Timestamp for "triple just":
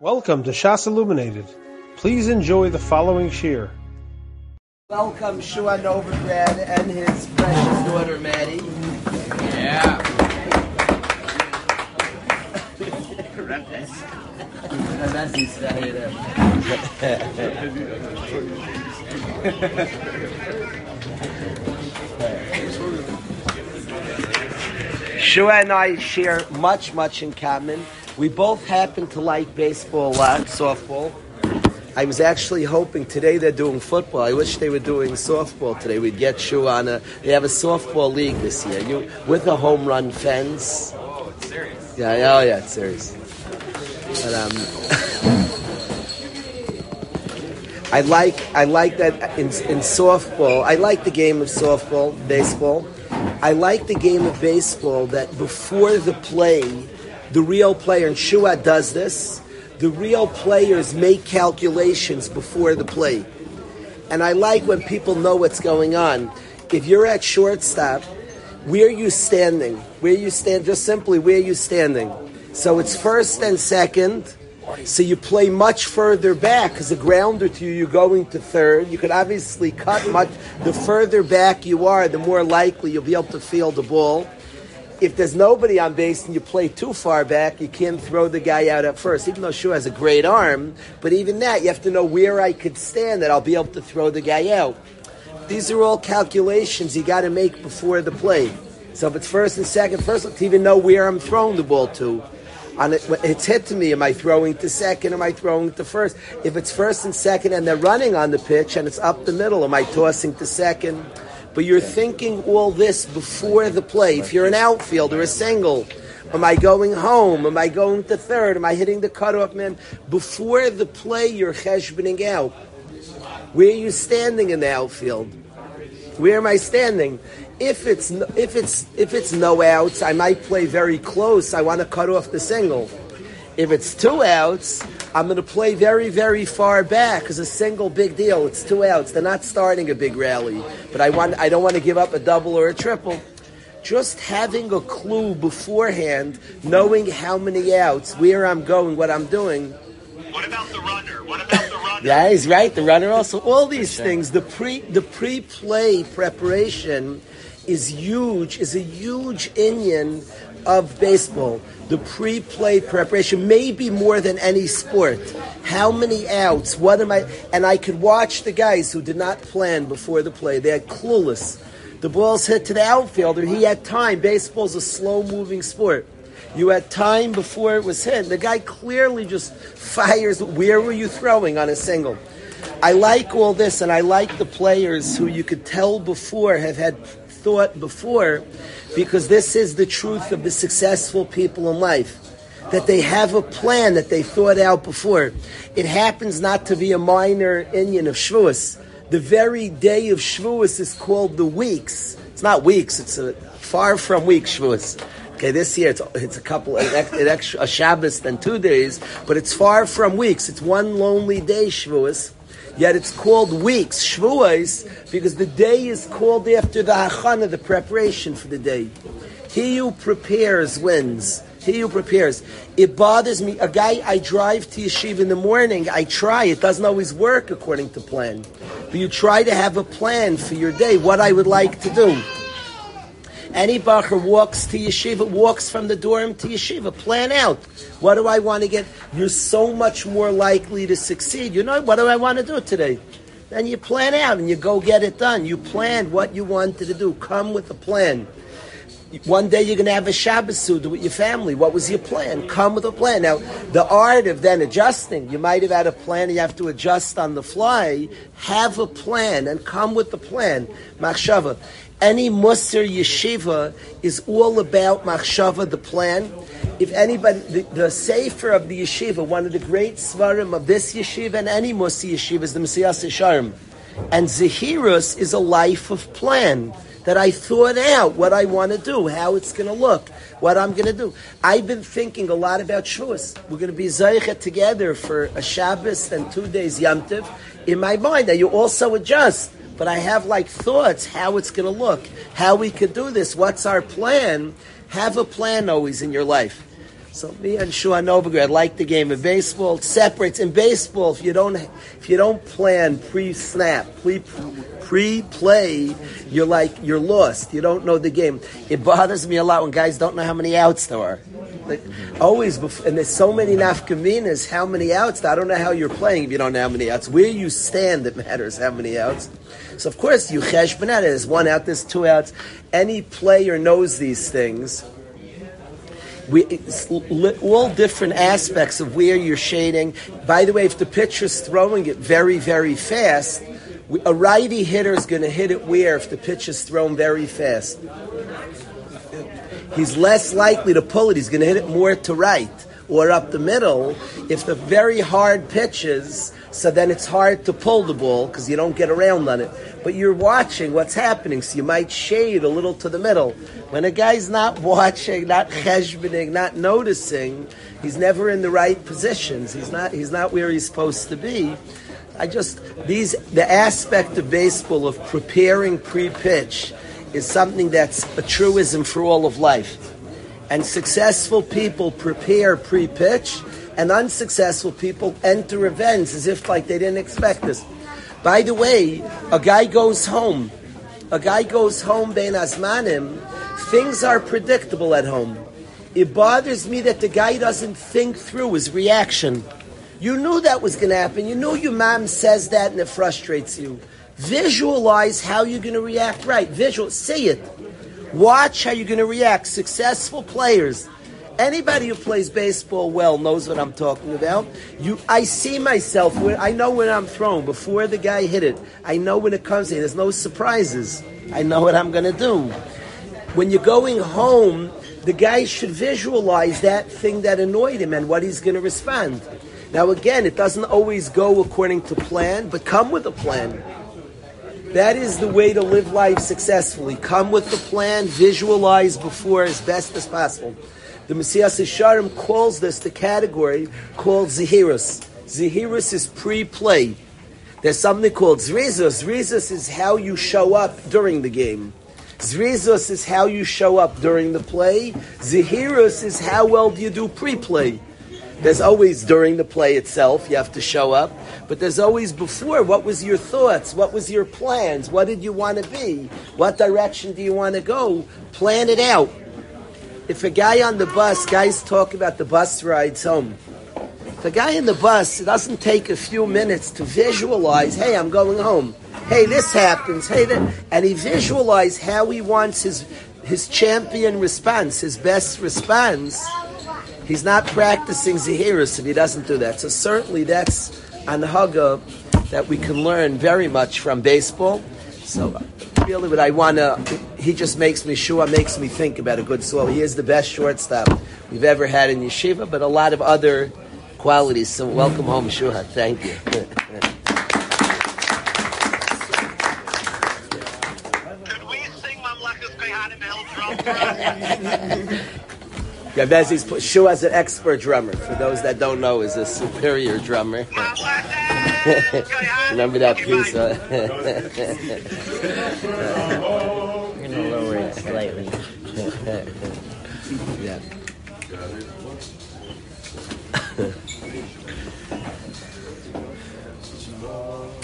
142.74-144.20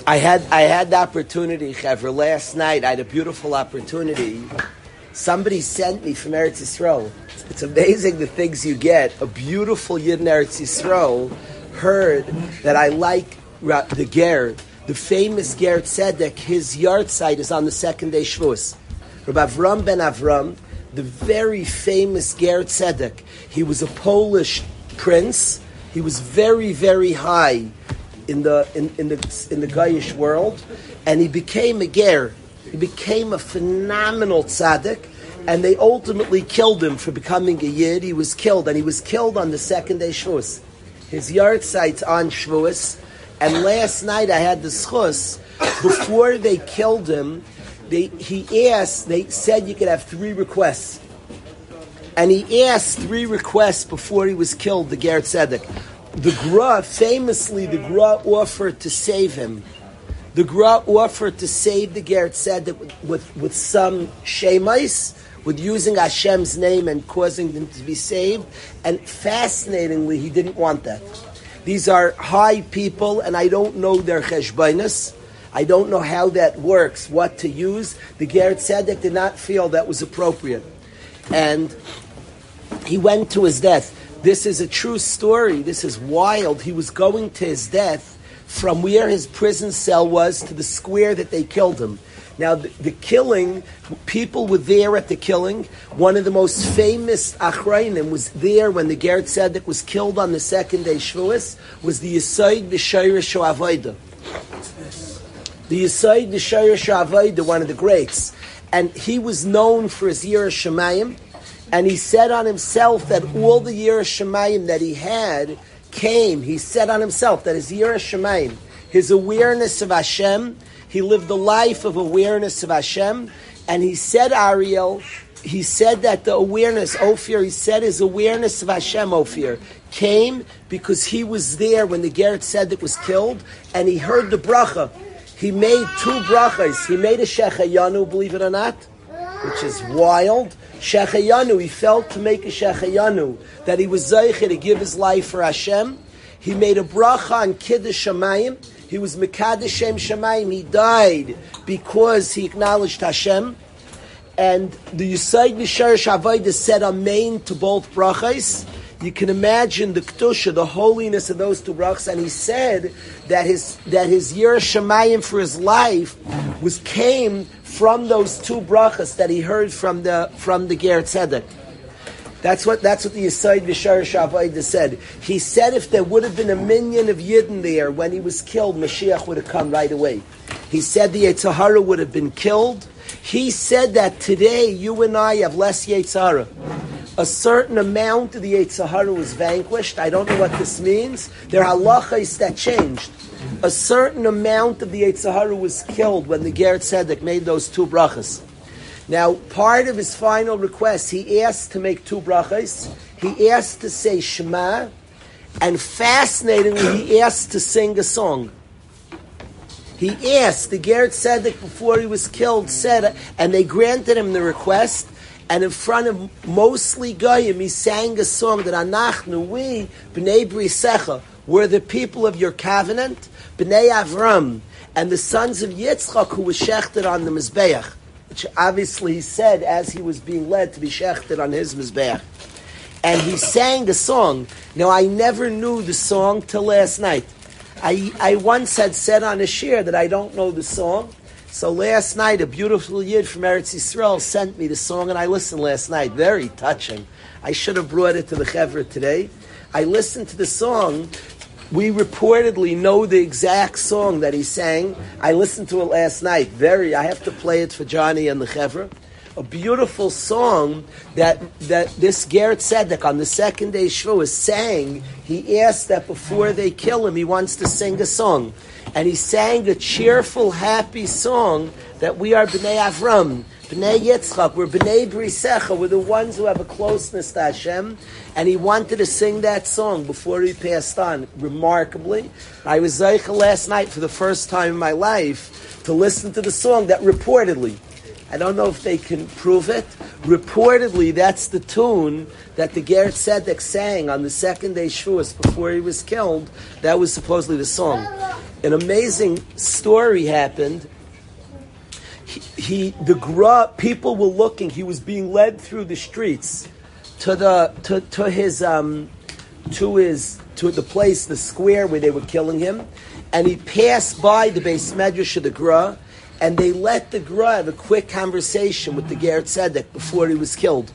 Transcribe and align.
I 0.06 0.18
had 0.18 0.42
I 0.50 0.62
had 0.62 0.90
the 0.90 0.96
opportunity, 0.96 1.73
Chevra, 1.73 2.14
last 2.14 2.54
night. 2.56 2.84
I 2.84 2.90
had 2.90 3.00
a 3.00 3.06
beautiful 3.06 3.54
opportunity. 3.54 4.44
Somebody 5.14 5.62
sent 5.62 6.04
me 6.04 6.12
from 6.12 6.32
Eretz 6.32 6.61
Yisrael. 6.61 7.11
It's 7.49 7.62
amazing 7.62 8.18
the 8.18 8.26
things 8.26 8.66
you 8.66 8.75
get. 8.75 9.18
A 9.23 9.26
beautiful 9.26 9.99
Yid 9.99 10.20
in 10.20 10.26
Eretz 10.26 10.61
Yisrael 10.61 11.34
heard 11.76 12.26
that 12.64 12.76
I 12.76 12.88
like 12.88 13.38
the 13.62 14.04
Ger, 14.04 14.54
the 14.87 14.94
famous 14.94 15.54
Ger 15.54 15.80
Tzedek, 15.80 16.38
his 16.38 16.76
yard 16.76 17.08
site 17.08 17.38
is 17.38 17.50
on 17.50 17.64
the 17.64 17.70
second 17.70 18.11
day 18.11 18.25
Shavuos. 18.25 18.76
Rabbi 19.26 19.46
Avram 19.46 19.87
ben 19.87 20.00
Avram, 20.00 20.56
the 20.92 21.02
very 21.02 21.64
famous 21.64 22.34
Ger 22.34 22.62
Tzedek, 22.62 23.20
he 23.49 23.62
was 23.62 23.80
a 23.80 23.87
Polish 23.87 24.62
prince. 24.99 25.62
He 25.94 26.02
was 26.02 26.20
very, 26.20 26.75
very 26.75 27.12
high 27.12 27.70
in 28.28 28.43
the 28.43 28.66
in, 28.75 28.93
in 28.99 29.09
the 29.09 29.49
in 29.50 29.61
the 29.61 29.66
Goyish 29.66 30.14
world, 30.14 30.62
and 31.07 31.21
he 31.21 31.28
became 31.28 31.81
a 31.81 31.87
Ger. 31.87 32.33
He 32.71 32.76
became 32.76 33.33
a 33.33 33.38
phenomenal 33.38 34.45
tzaddik, 34.45 35.07
and 35.47 35.62
they 35.62 35.76
ultimately 35.76 36.43
killed 36.43 36.83
him 36.83 36.97
for 36.97 37.12
becoming 37.12 37.61
a 37.62 37.69
yid. 37.69 38.02
He 38.02 38.12
was 38.12 38.35
killed, 38.35 38.69
and 38.69 38.76
he 38.76 38.83
was 38.83 39.00
killed 39.00 39.37
on 39.37 39.50
the 39.50 39.59
second 39.59 39.99
day 39.99 40.11
Shavuos. 40.11 40.61
His 41.11 41.31
yard 41.31 41.62
site's 41.62 42.02
on 42.02 42.31
Shavuos, 42.31 42.99
and 43.40 43.62
last 43.62 44.02
night 44.02 44.31
I 44.31 44.38
had 44.38 44.62
the 44.62 44.69
schus, 44.69 45.38
before 45.83 46.38
they 46.38 46.57
killed 46.57 47.09
him, 47.09 47.45
they, 47.88 48.07
he 48.07 48.71
asked, 48.71 49.09
they 49.09 49.28
said 49.28 49.69
you 49.69 49.75
could 49.75 49.88
have 49.88 50.04
three 50.04 50.33
requests. 50.33 51.00
And 52.16 52.31
he 52.31 52.64
asked 52.64 52.99
three 52.99 53.26
requests 53.26 53.85
before 53.85 54.26
he 54.26 54.35
was 54.35 54.54
killed, 54.54 54.90
the 54.90 54.97
Ger 54.97 55.21
Tzedek. 55.21 55.69
The 56.16 56.37
Gra, 56.42 56.83
famously, 56.83 57.66
the 57.66 57.78
Gra 57.78 58.21
offered 58.25 58.78
to 58.80 58.90
save 58.90 59.35
him. 59.35 59.64
The 60.35 60.44
Gra 60.44 60.83
offered 60.87 61.38
to 61.38 61.49
save 61.49 61.94
the 61.94 62.02
Ger 62.02 62.28
Tzedek 62.28 62.78
with, 62.78 63.04
with, 63.04 63.37
with 63.37 63.54
some 63.54 64.06
shemais, 64.25 65.16
with 65.44 65.59
using 65.59 65.97
Hashem's 65.97 66.56
name 66.56 66.87
and 66.87 67.06
causing 67.09 67.52
them 67.52 67.66
to 67.66 67.83
be 67.83 67.94
saved. 67.94 68.47
And 68.85 69.00
fascinatingly, 69.00 70.18
he 70.18 70.30
didn't 70.30 70.56
want 70.56 70.85
that. 70.85 71.02
These 71.64 71.88
are 71.88 72.12
high 72.12 72.61
people, 72.62 73.21
and 73.21 73.37
I 73.37 73.49
don't 73.49 73.76
know 73.76 73.97
their 73.97 74.23
cheshbainas. 74.23 75.14
I 75.52 75.64
don't 75.64 75.90
know 75.90 76.00
how 76.00 76.28
that 76.30 76.61
works, 76.61 77.11
what 77.11 77.38
to 77.38 77.49
use. 77.49 77.99
The 78.18 78.26
Ger 78.26 78.54
Tzedek 78.54 79.00
did 79.00 79.12
not 79.12 79.38
feel 79.38 79.68
that 79.71 79.88
was 79.88 80.00
appropriate. 80.00 80.64
And 81.33 81.75
he 82.87 82.99
went 82.99 83.33
to 83.33 83.44
his 83.44 83.61
death. 83.61 84.00
This 84.25 84.47
is 84.47 84.62
a 84.62 84.66
true 84.66 84.99
story. 84.99 85.61
This 85.61 85.85
is 85.85 85.99
wild. 85.99 86.62
He 86.62 86.73
was 86.73 86.88
going 86.88 87.28
to 87.33 87.45
his 87.45 87.66
death 87.66 88.19
from 88.47 88.81
where 88.81 89.07
his 89.07 89.26
prison 89.26 89.71
cell 89.71 90.09
was 90.09 90.43
to 90.45 90.54
the 90.54 90.62
square 90.62 91.14
that 91.14 91.31
they 91.31 91.45
killed 91.45 91.78
him. 91.78 91.99
Now, 92.38 92.54
the, 92.54 92.69
the 92.81 92.93
killing, 92.93 93.62
people 94.07 94.47
were 94.47 94.57
there 94.57 94.97
at 94.97 95.09
the 95.09 95.16
killing. 95.16 95.64
One 95.90 96.16
of 96.16 96.25
the 96.25 96.31
most 96.31 96.64
famous 96.75 97.37
Achrayim 97.37 98.11
was 98.11 98.31
there 98.31 98.71
when 98.71 98.88
the 98.88 98.97
Ger 98.97 99.21
Tzedek 99.21 99.66
was 99.66 99.83
killed 99.83 100.19
on 100.19 100.33
the 100.33 100.40
second 100.40 100.85
day 100.85 100.97
Shavuos, 100.97 101.59
was 101.83 102.00
the 102.00 102.16
Yisoid 102.16 102.71
V'Shayrish 102.71 103.37
Avodah. 103.38 103.95
The 105.69 105.85
Yisoid 105.85 106.33
V'Shayrish 106.33 106.88
Avodah, 106.88 107.47
one 107.47 107.61
of 107.61 107.69
the 107.69 107.75
greats. 107.75 108.35
And 108.73 108.90
he 108.93 109.19
was 109.19 109.45
known 109.45 109.88
for 109.88 110.09
his 110.09 110.25
Yirah 110.25 110.49
Shemayim, 110.49 111.19
and 111.75 111.88
he 111.88 111.97
said 111.97 112.31
on 112.31 112.47
himself 112.47 113.09
that 113.09 113.25
all 113.35 113.59
the 113.59 113.73
Yirah 113.73 114.02
Shemayim 114.02 114.69
that 114.69 114.81
he 114.81 114.95
had 114.95 115.59
came, 115.90 116.40
he 116.40 116.57
said 116.57 116.88
on 116.88 117.00
himself 117.00 117.43
that 117.43 117.57
his 117.57 117.73
Yirah 117.73 117.97
Shemayim, 117.97 118.54
his 118.90 119.11
awareness 119.11 119.83
of 119.83 119.90
Hashem, 119.90 120.57
he 120.88 121.02
lived 121.02 121.26
the 121.26 121.37
life 121.37 121.85
of 121.85 121.97
awareness 121.97 122.62
of 122.62 122.71
Hashem, 122.71 123.28
and 123.66 123.83
he 123.83 123.97
said, 123.97 124.31
Ariel, 124.31 125.02
he 125.43 125.64
said 125.64 126.02
that 126.02 126.23
the 126.23 126.35
awareness, 126.35 126.95
Ophir, 126.95 127.43
he 127.43 127.50
said 127.50 127.83
his 127.83 128.00
awareness 128.00 128.62
of 128.62 128.69
Hashem, 128.69 129.12
Ophir, 129.12 129.59
came 129.90 130.47
because 130.69 131.02
he 131.02 131.25
was 131.25 131.57
there 131.57 131.87
when 131.87 132.02
the 132.02 132.11
Gerrit 132.11 132.43
Tzedek 132.43 132.83
was 132.83 132.97
killed, 132.99 133.43
and 133.75 133.88
he 133.88 133.99
heard 133.99 134.31
the 134.31 134.38
bracha. 134.38 134.93
He 135.37 135.50
made 135.50 135.88
two 135.99 136.21
brachas. 136.21 136.87
He 136.87 136.97
made 136.97 137.19
a 137.19 137.25
Shechayanu, 137.25 138.09
believe 138.09 138.37
it 138.37 138.43
or 138.43 138.50
not, 138.50 138.76
which 139.43 139.64
is 139.64 139.83
wild. 139.88 140.54
Shechayanu, 140.85 141.62
he 141.62 141.69
felt 141.69 142.11
to 142.11 142.19
make 142.19 142.45
a 142.45 142.49
Shechayanu, 142.49 143.38
that 143.64 143.79
he 143.79 143.87
was 143.87 144.12
Zeiche 144.12 144.47
to 144.47 144.57
give 144.57 144.79
his 144.79 144.97
life 144.97 145.26
for 145.29 145.43
Hashem. 145.43 145.99
He 146.38 146.53
made 146.55 146.76
a 146.76 146.83
bracha 146.83 147.31
on 147.31 147.55
Kiddush 147.55 148.07
Shamayim. 148.07 148.62
He 148.87 148.99
was 148.99 149.17
Mekadesh 149.17 149.71
Shem. 149.99 150.50
He 150.50 150.62
died 150.62 151.38
because 151.64 152.35
he 152.35 152.45
acknowledged 152.45 153.00
Hashem. 153.00 153.57
And 154.37 154.73
the 154.93 155.14
Yisaid 155.14 155.57
Visharish 155.57 156.07
Avodah 156.07 156.53
said 156.53 156.83
Amen 156.83 157.41
to 157.45 157.55
both 157.55 157.91
brachas. 157.95 158.67
You 159.04 159.12
can 159.12 159.28
imagine 159.28 159.92
the 159.92 160.00
kedusha, 160.00 160.54
the 160.54 160.64
holiness 160.64 161.28
of 161.28 161.37
those 161.37 161.61
two 161.61 161.75
brachas, 161.75 162.11
and 162.11 162.18
he 162.18 162.30
said 162.30 162.90
that 163.28 163.44
his 163.44 163.76
that 163.88 164.08
his 164.08 164.32
year 164.32 164.56
shemayim 164.56 165.23
for 165.23 165.40
his 165.40 165.61
life 165.61 166.16
was 166.62 166.78
came 166.78 167.44
from 167.44 168.08
those 168.08 168.38
two 168.38 168.62
brachas 168.62 169.16
that 169.16 169.28
he 169.28 169.42
heard 169.42 169.70
from 169.70 170.04
the 170.04 170.30
from 170.38 170.68
the 170.68 170.76
Ger 170.76 171.02
Tzedek. 171.02 171.44
That's 172.40 172.64
what 172.64 172.80
that's 172.80 173.04
what 173.04 173.12
the 173.12 173.26
Yisaid 173.26 173.66
Vishar 173.66 174.00
Shavayda 174.00 174.62
said. 174.62 174.99
He 175.20 175.38
said 175.38 175.75
if 175.75 175.90
there 175.90 176.02
would 176.02 176.23
have 176.25 176.34
been 176.34 176.49
a 176.49 176.56
minion 176.56 177.11
of 177.11 177.18
Yidden 177.18 177.61
there 177.61 177.90
when 177.90 178.11
he 178.11 178.20
was 178.20 178.40
killed, 178.40 178.76
Mashiach 178.76 179.26
would 179.26 179.37
have 179.37 179.49
come 179.49 179.70
right 179.70 179.92
away. 179.92 180.23
He 180.70 180.80
said 180.80 181.12
the 181.12 181.25
Yetzer 181.25 181.52
Hara 181.52 181.82
would 181.82 181.99
have 181.99 182.12
been 182.12 182.30
killed. 182.30 182.87
He 183.20 183.50
said 183.50 183.92
that 183.94 184.18
today 184.20 184.70
you 184.70 185.02
and 185.02 185.14
I 185.14 185.37
have 185.37 185.56
less 185.56 185.84
Yetzer 185.84 186.20
Hara. 186.23 186.49
A 187.16 187.25
certain 187.25 187.78
amount 187.78 188.35
of 188.35 188.42
the 188.42 188.54
Yetzer 188.54 188.88
Hara 188.88 189.12
was 189.12 189.35
vanquished. 189.35 190.00
I 190.00 190.11
don't 190.11 190.28
know 190.28 190.40
what 190.40 190.50
this 190.59 190.80
means. 190.80 191.30
There 191.49 191.64
are 191.64 191.76
halachas 191.76 192.38
that 192.38 192.56
changed. 192.56 193.09
A 193.62 193.71
certain 193.71 194.26
amount 194.26 194.83
of 194.83 194.90
the 194.90 195.02
Yetzer 195.02 195.33
Hara 195.33 195.54
was 195.54 195.85
killed 195.85 196.26
when 196.26 196.42
the 196.42 196.50
Ger 196.50 196.78
Tzedek 196.78 197.23
made 197.23 197.44
those 197.44 197.68
two 197.68 197.87
brachas. 197.87 198.40
Now, 199.06 199.35
part 199.35 199.87
of 199.87 199.97
his 199.97 200.16
final 200.16 200.59
request, 200.59 201.12
he 201.12 201.40
asked 201.40 201.71
to 201.73 201.78
make 201.78 202.04
two 202.04 202.21
brachas. 202.21 202.92
He 203.21 203.49
asked 203.49 203.83
to 203.83 203.90
say 203.90 204.21
Shema, 204.21 204.88
and 205.61 205.80
fascinatingly, 205.80 207.06
he 207.06 207.21
asked 207.21 207.52
to 207.52 207.61
sing 207.61 207.97
a 207.97 208.02
song. 208.02 208.50
He 209.97 210.37
asked, 210.38 210.71
the 210.71 210.78
Ger 210.78 211.06
Tzedek, 211.06 211.61
before 211.61 212.00
he 212.00 212.06
was 212.06 212.26
killed, 212.26 212.68
said, 212.68 213.16
and 213.38 213.54
they 213.54 213.62
granted 213.62 214.16
him 214.16 214.33
the 214.33 214.42
request, 214.42 215.09
and 215.49 215.63
in 215.63 215.71
front 215.71 216.07
of 216.07 216.47
mostly 216.47 217.13
Goyim, 217.13 217.61
he 217.61 217.69
sang 217.69 218.19
a 218.19 218.25
song 218.25 218.63
that 218.63 218.75
Anachnu, 218.75 219.47
we, 219.47 219.89
B'nai 220.15 220.47
Brisecha, 220.47 221.21
were 221.47 221.67
the 221.67 221.81
people 221.81 222.27
of 222.27 222.37
your 222.37 222.53
covenant, 222.53 223.29
B'nai 223.59 223.91
Avram, 223.91 224.61
and 224.97 225.11
the 225.11 225.19
sons 225.19 225.63
of 225.63 225.71
Yitzchak 225.71 226.29
who 226.29 226.43
was 226.43 226.59
shechted 226.59 227.11
on 227.11 227.25
the 227.25 227.31
Mizbeach, 227.31 227.85
which 228.29 228.47
obviously 228.57 229.15
he 229.15 229.21
said 229.21 229.63
as 229.63 229.91
he 229.91 230.01
was 230.01 230.21
being 230.21 230.49
led 230.49 230.73
to 230.73 230.81
be 230.81 230.89
shechted 230.89 231.43
on 231.43 231.53
his 231.53 231.75
Mizbeach. 231.75 232.23
And 233.03 233.21
he 233.21 233.37
sang 233.37 233.85
the 233.85 233.93
song. 233.93 234.47
Now, 234.75 234.89
I 234.89 235.03
never 235.03 235.51
knew 235.51 235.83
the 235.83 235.93
song 235.93 236.41
till 236.41 236.63
last 236.63 236.99
night. 236.99 237.27
I, 237.83 238.13
I 238.19 238.37
once 238.37 238.79
had 238.79 238.95
said 238.95 239.23
on 239.23 239.43
a 239.43 239.47
share 239.47 239.83
that 239.83 239.95
I 239.95 240.07
don't 240.07 240.35
know 240.35 240.51
the 240.51 240.63
song. 240.63 241.15
So 241.54 241.70
last 241.70 242.16
night, 242.16 242.40
a 242.40 242.49
beautiful 242.49 243.00
yid 243.00 243.28
from 243.28 243.42
Eretz 243.42 243.76
Yisrael 243.76 244.20
sent 244.20 244.58
me 244.58 244.66
the 244.66 244.75
song, 244.75 245.08
and 245.08 245.16
I 245.16 245.26
listened 245.26 245.62
last 245.62 245.88
night. 245.88 246.11
Very 246.11 246.49
touching. 246.49 247.06
I 247.44 247.52
should 247.52 247.76
have 247.76 247.88
brought 247.90 248.16
it 248.16 248.26
to 248.30 248.34
the 248.34 248.44
Chevra 248.44 248.90
today. 248.90 249.30
I 249.73 249.84
listened 249.84 250.26
to 250.30 250.37
the 250.37 250.46
song. 250.46 251.08
We 251.70 251.90
reportedly 251.90 252.76
know 252.76 253.06
the 253.06 253.20
exact 253.20 253.78
song 253.78 254.18
that 254.18 254.34
he 254.34 254.42
sang. 254.42 254.96
I 255.20 255.30
listened 255.30 255.68
to 255.68 255.80
it 255.82 255.84
last 255.84 256.25
night. 256.25 256.49
Very. 256.49 256.96
I 256.96 257.04
have 257.04 257.23
to 257.23 257.30
play 257.30 257.62
it 257.62 257.73
for 257.73 257.84
Johnny 257.84 258.26
and 258.26 258.40
the 258.40 258.46
Chevra. 258.46 258.90
A 259.37 259.44
beautiful 259.44 260.11
song 260.11 260.84
that 261.14 261.38
that 261.61 261.87
this 261.90 262.26
Ger 262.26 262.56
Tzedek 262.56 263.04
on 263.04 263.18
the 263.18 263.26
second 263.26 263.75
day 263.75 263.87
Shavuos 263.87 264.26
sang. 264.30 265.04
He 265.23 265.61
asked 265.61 265.87
that 265.87 266.08
before 266.08 266.52
they 266.52 266.73
kill 266.73 267.06
him, 267.06 267.14
he 267.14 267.25
wants 267.25 267.54
to 267.56 267.68
sing 267.68 268.00
a 268.00 268.06
song 268.06 268.52
and 268.95 269.09
he 269.09 269.14
sang 269.14 269.69
a 269.69 269.75
cheerful, 269.75 270.50
happy 270.50 271.07
song 271.07 271.73
that 272.00 272.19
we 272.19 272.35
are 272.35 272.47
Bnei 272.47 272.76
Avram, 272.76 273.45
Bnei 273.69 273.99
Yitzchak, 273.99 274.55
we're 274.55 274.67
Bnei 274.67 275.09
Brisecha, 275.09 275.76
we're 275.76 275.88
the 275.88 275.99
ones 275.99 276.37
who 276.37 276.45
have 276.45 276.61
a 276.61 276.64
closeness 276.64 277.33
to 277.33 277.41
Hashem, 277.41 277.97
and 278.37 278.49
he 278.49 278.57
wanted 278.57 278.99
to 278.99 279.07
sing 279.07 279.41
that 279.41 279.67
song 279.67 280.05
before 280.05 280.43
he 280.43 280.53
passed 280.53 280.99
on. 280.99 281.26
Remarkably, 281.38 282.31
I 282.64 282.81
was 282.81 283.00
Zeicha 283.00 283.35
last 283.35 283.69
night 283.69 283.88
for 283.88 284.00
the 284.00 284.09
first 284.09 284.50
time 284.50 284.73
in 284.73 284.76
my 284.76 284.93
life 284.93 285.83
to 285.85 285.93
listen 285.93 286.33
to 286.35 286.43
the 286.43 286.50
song 286.50 286.88
that 286.88 287.00
reportedly, 287.00 287.79
I 288.31 288.37
don't 288.37 288.57
know 288.57 288.67
if 288.67 288.83
they 288.83 288.99
can 288.99 289.26
prove 289.29 289.69
it. 289.69 289.87
Reportedly, 290.23 291.14
that's 291.14 291.49
the 291.49 291.61
tune 291.61 292.26
that 292.57 292.73
the 292.73 292.83
Ger 292.83 293.07
Tzedek 293.07 293.61
sang 293.61 294.11
on 294.11 294.23
the 294.23 294.31
second 294.31 294.75
day 294.75 294.87
Shavuos 294.87 295.41
before 295.41 295.71
he 295.71 295.81
was 295.81 296.03
killed. 296.03 296.50
That 296.83 296.99
was 296.99 297.12
supposedly 297.12 297.59
the 297.59 297.64
song. 297.64 298.05
An 298.64 298.73
amazing 298.73 299.44
story 299.56 300.25
happened. 300.25 300.88
He, 302.25 302.40
he 302.56 302.90
the 303.04 303.14
gra, 303.14 303.71
people 303.76 304.16
were 304.16 304.25
looking. 304.25 304.71
He 304.71 304.83
was 304.83 305.00
being 305.00 305.35
led 305.35 305.61
through 305.61 305.85
the 305.85 305.97
streets 305.97 306.66
to 307.18 307.37
the 307.37 307.75
to, 307.83 308.00
to 308.00 308.30
his 308.30 308.62
um, 308.62 309.11
to 309.73 309.97
his 309.97 310.40
to 310.56 310.71
the 310.71 310.80
place, 310.80 311.26
the 311.26 311.37
square 311.37 311.87
where 311.87 312.00
they 312.00 312.11
were 312.11 312.23
killing 312.23 312.59
him, 312.59 312.87
and 313.35 313.47
he 313.47 313.56
passed 313.56 314.23
by 314.23 314.49
the 314.49 314.62
beis 314.62 314.94
medrash 314.94 315.37
of 315.37 315.42
the 315.42 315.50
gra, 315.50 315.99
and 316.40 316.56
they 316.56 316.73
let 316.73 317.11
the 317.11 317.21
gra 317.21 317.56
have 317.56 317.68
a 317.68 317.73
quick 317.73 318.09
conversation 318.09 318.97
with 318.97 319.09
the 319.09 319.16
Ger 319.16 319.42
Tzedek 319.42 319.92
before 319.92 320.26
he 320.26 320.35
was 320.35 320.56
killed. 320.56 320.90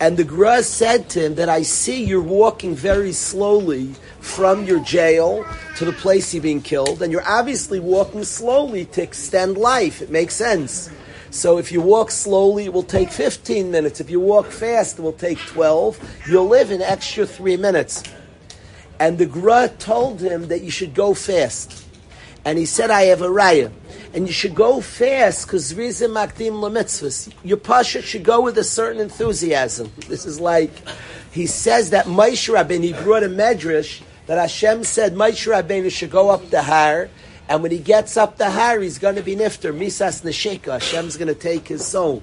And 0.00 0.18
the 0.18 0.24
Gra 0.24 0.62
said 0.62 1.08
to 1.10 1.24
him 1.24 1.36
that 1.36 1.48
I 1.48 1.62
see 1.62 2.04
you're 2.04 2.20
walking 2.20 2.74
very 2.74 3.12
slowly 3.12 3.94
from 4.24 4.64
your 4.64 4.80
jail 4.80 5.46
to 5.76 5.84
the 5.84 5.92
place 5.92 6.32
you're 6.32 6.42
being 6.42 6.62
killed, 6.62 7.02
and 7.02 7.12
you're 7.12 7.28
obviously 7.28 7.78
walking 7.78 8.24
slowly 8.24 8.86
to 8.86 9.02
extend 9.02 9.58
life. 9.58 10.00
It 10.00 10.10
makes 10.10 10.34
sense. 10.34 10.90
So 11.30 11.58
if 11.58 11.70
you 11.70 11.80
walk 11.80 12.10
slowly, 12.10 12.64
it 12.64 12.72
will 12.72 12.84
take 12.84 13.10
15 13.10 13.70
minutes. 13.70 14.00
If 14.00 14.08
you 14.08 14.20
walk 14.20 14.46
fast, 14.46 14.98
it 14.98 15.02
will 15.02 15.12
take 15.12 15.38
12. 15.38 16.26
You'll 16.28 16.48
live 16.48 16.70
an 16.70 16.80
extra 16.80 17.26
three 17.26 17.56
minutes. 17.56 18.02
And 18.98 19.18
the 19.18 19.26
Gra 19.26 19.68
told 19.78 20.20
him 20.20 20.48
that 20.48 20.62
you 20.62 20.70
should 20.70 20.94
go 20.94 21.12
fast. 21.12 21.84
And 22.44 22.56
he 22.56 22.66
said, 22.66 22.90
I 22.90 23.02
have 23.04 23.20
a 23.20 23.28
raya. 23.28 23.72
And 24.14 24.26
you 24.28 24.32
should 24.32 24.54
go 24.54 24.80
fast 24.80 25.46
because 25.46 25.74
reason 25.74 26.12
makdim 26.12 26.52
lemitzvahs. 26.52 27.32
Your 27.42 27.56
pasha 27.56 28.00
should 28.00 28.22
go 28.22 28.40
with 28.40 28.56
a 28.58 28.64
certain 28.64 29.00
enthusiasm. 29.00 29.90
This 30.08 30.24
is 30.24 30.38
like, 30.38 30.70
he 31.32 31.46
says 31.46 31.90
that 31.90 32.06
Moshe 32.06 32.48
Rabbeinu, 32.52 32.84
he 32.84 32.92
brought 32.92 33.24
a 33.24 33.28
medrash 33.28 34.02
that 34.26 34.38
Hashem 34.38 34.84
said 34.84 35.14
Moshe 35.14 35.46
Rabbeinu 35.46 35.90
should 35.90 36.10
go 36.10 36.30
up 36.30 36.50
the 36.50 36.62
har, 36.62 37.08
and 37.48 37.62
when 37.62 37.72
he 37.72 37.78
gets 37.78 38.16
up 38.16 38.38
the 38.38 38.50
har, 38.50 38.80
he's 38.80 38.98
going 38.98 39.16
to 39.16 39.22
be 39.22 39.36
nifter, 39.36 39.76
misas 39.76 40.22
nesheka. 40.22 40.72
Hashem's 40.72 41.16
going 41.16 41.28
to 41.28 41.34
take 41.34 41.68
his 41.68 41.86
soul. 41.86 42.22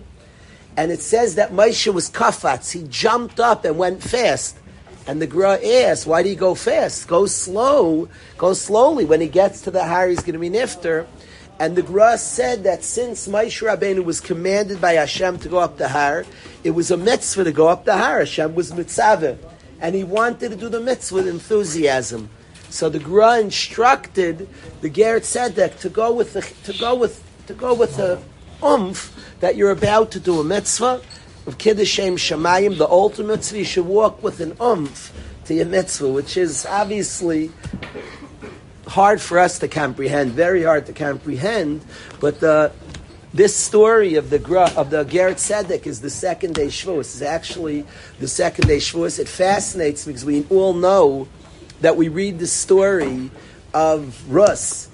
And 0.76 0.92
it 0.92 1.02
says 1.02 1.36
that 1.36 1.52
Moshe 1.52 1.94
was 1.94 2.10
kafatz. 2.10 2.72
He 2.72 2.84
jumped 2.88 3.40
up 3.40 3.66
and 3.66 3.78
went 3.78 4.02
fast. 4.02 4.58
And 5.06 5.22
the 5.22 5.28
Gra 5.28 5.60
asked, 5.64 6.08
why 6.08 6.24
do 6.24 6.30
you 6.30 6.36
go 6.36 6.56
fast? 6.56 7.08
Go 7.08 7.26
slow. 7.26 8.08
Go 8.38 8.54
slowly. 8.54 9.06
When 9.06 9.20
he 9.20 9.28
gets 9.28 9.62
to 9.62 9.72
the 9.72 9.84
har, 9.84 10.08
he's 10.08 10.22
going 10.22 10.34
to 10.34 10.40
be 10.40 10.50
nifter. 10.50 11.06
And 11.60 11.76
the 11.76 11.82
Gra 11.82 12.18
said 12.18 12.64
that 12.64 12.84
since 12.84 13.28
Moshe 13.28 13.62
Rabbeinu 13.62 14.04
was 14.04 14.20
commanded 14.20 14.82
by 14.82 14.94
Hashem 14.94 15.40
to 15.40 15.50
go 15.50 15.60
up 15.60 15.78
the 15.78 15.90
har, 15.90 16.26
it 16.64 16.72
was 16.72 16.90
a 16.90 16.98
mitzvah 16.98 17.44
to 17.44 17.52
go 17.52 17.68
up 17.68 17.86
the 17.86 17.98
har. 17.98 18.20
Hashem 18.20 18.56
was 18.56 18.74
mitzvah. 18.74 19.38
And 19.82 19.96
he 19.96 20.04
wanted 20.04 20.52
to 20.52 20.56
do 20.56 20.70
the 20.70 20.80
mitzvah 20.80 21.16
with 21.16 21.28
enthusiasm. 21.28 22.30
So 22.70 22.88
the 22.88 23.00
Gra 23.00 23.40
instructed 23.40 24.48
the 24.80 24.90
Ger 24.90 25.20
Tzedek 25.20 25.80
to 25.80 25.90
go 25.90 26.14
with 26.14 26.34
the, 26.34 26.42
to 26.72 26.80
go 26.80 26.96
with 26.96 27.22
to 27.48 27.54
go 27.54 27.74
with 27.74 27.98
the 27.98 28.22
umph 28.64 29.14
that 29.42 29.56
you're 29.56 29.72
about 29.72 30.12
to 30.12 30.20
do 30.20 30.40
a 30.40 30.44
mitzvah 30.44 31.02
of 31.48 31.58
Kiddushem 31.58 32.14
Shemayim, 32.14 32.78
the 32.78 32.88
ultimate 32.88 33.38
mitzvah, 33.38 33.58
you 33.58 33.66
should 33.66 33.86
walk 33.86 34.22
with 34.22 34.40
an 34.40 34.56
umph 34.60 35.12
to 35.46 35.54
your 35.56 35.66
mitzvah, 35.66 36.08
which 36.08 36.38
is 36.38 36.66
obviously 36.66 37.52
hard 38.88 39.20
for 39.22 39.40
us 39.40 39.60
to 39.60 39.68
comprehend, 39.68 40.32
very 40.34 40.64
hard 40.64 40.86
to 40.86 40.94
comprehend, 40.94 41.84
but 42.20 42.40
the 42.40 42.72
this 43.34 43.56
story 43.56 44.16
of 44.16 44.30
the 44.30 44.38
of 44.76 44.90
the 44.90 45.06
Geret 45.06 45.36
Tzedek 45.36 45.88
is 45.88 46.02
the 46.02 46.10
second 46.10 46.56
day 46.56 46.68
Shavuos. 46.68 47.00
It's 47.00 47.22
actually 47.22 47.86
the 48.20 48.28
second 48.28 48.68
day 48.68 48.78
Shavuos. 48.78 49.20
It 49.20 49.28
fascinates 49.28 50.06
me 50.06 50.14
because 50.14 50.26
we 50.26 50.46
all 50.50 50.74
know 50.74 51.28
that 51.80 51.96
we 51.96 52.10
read 52.10 52.40
the 52.40 52.48
story 52.48 53.32
of 53.74 54.30
Rus, 54.30 54.90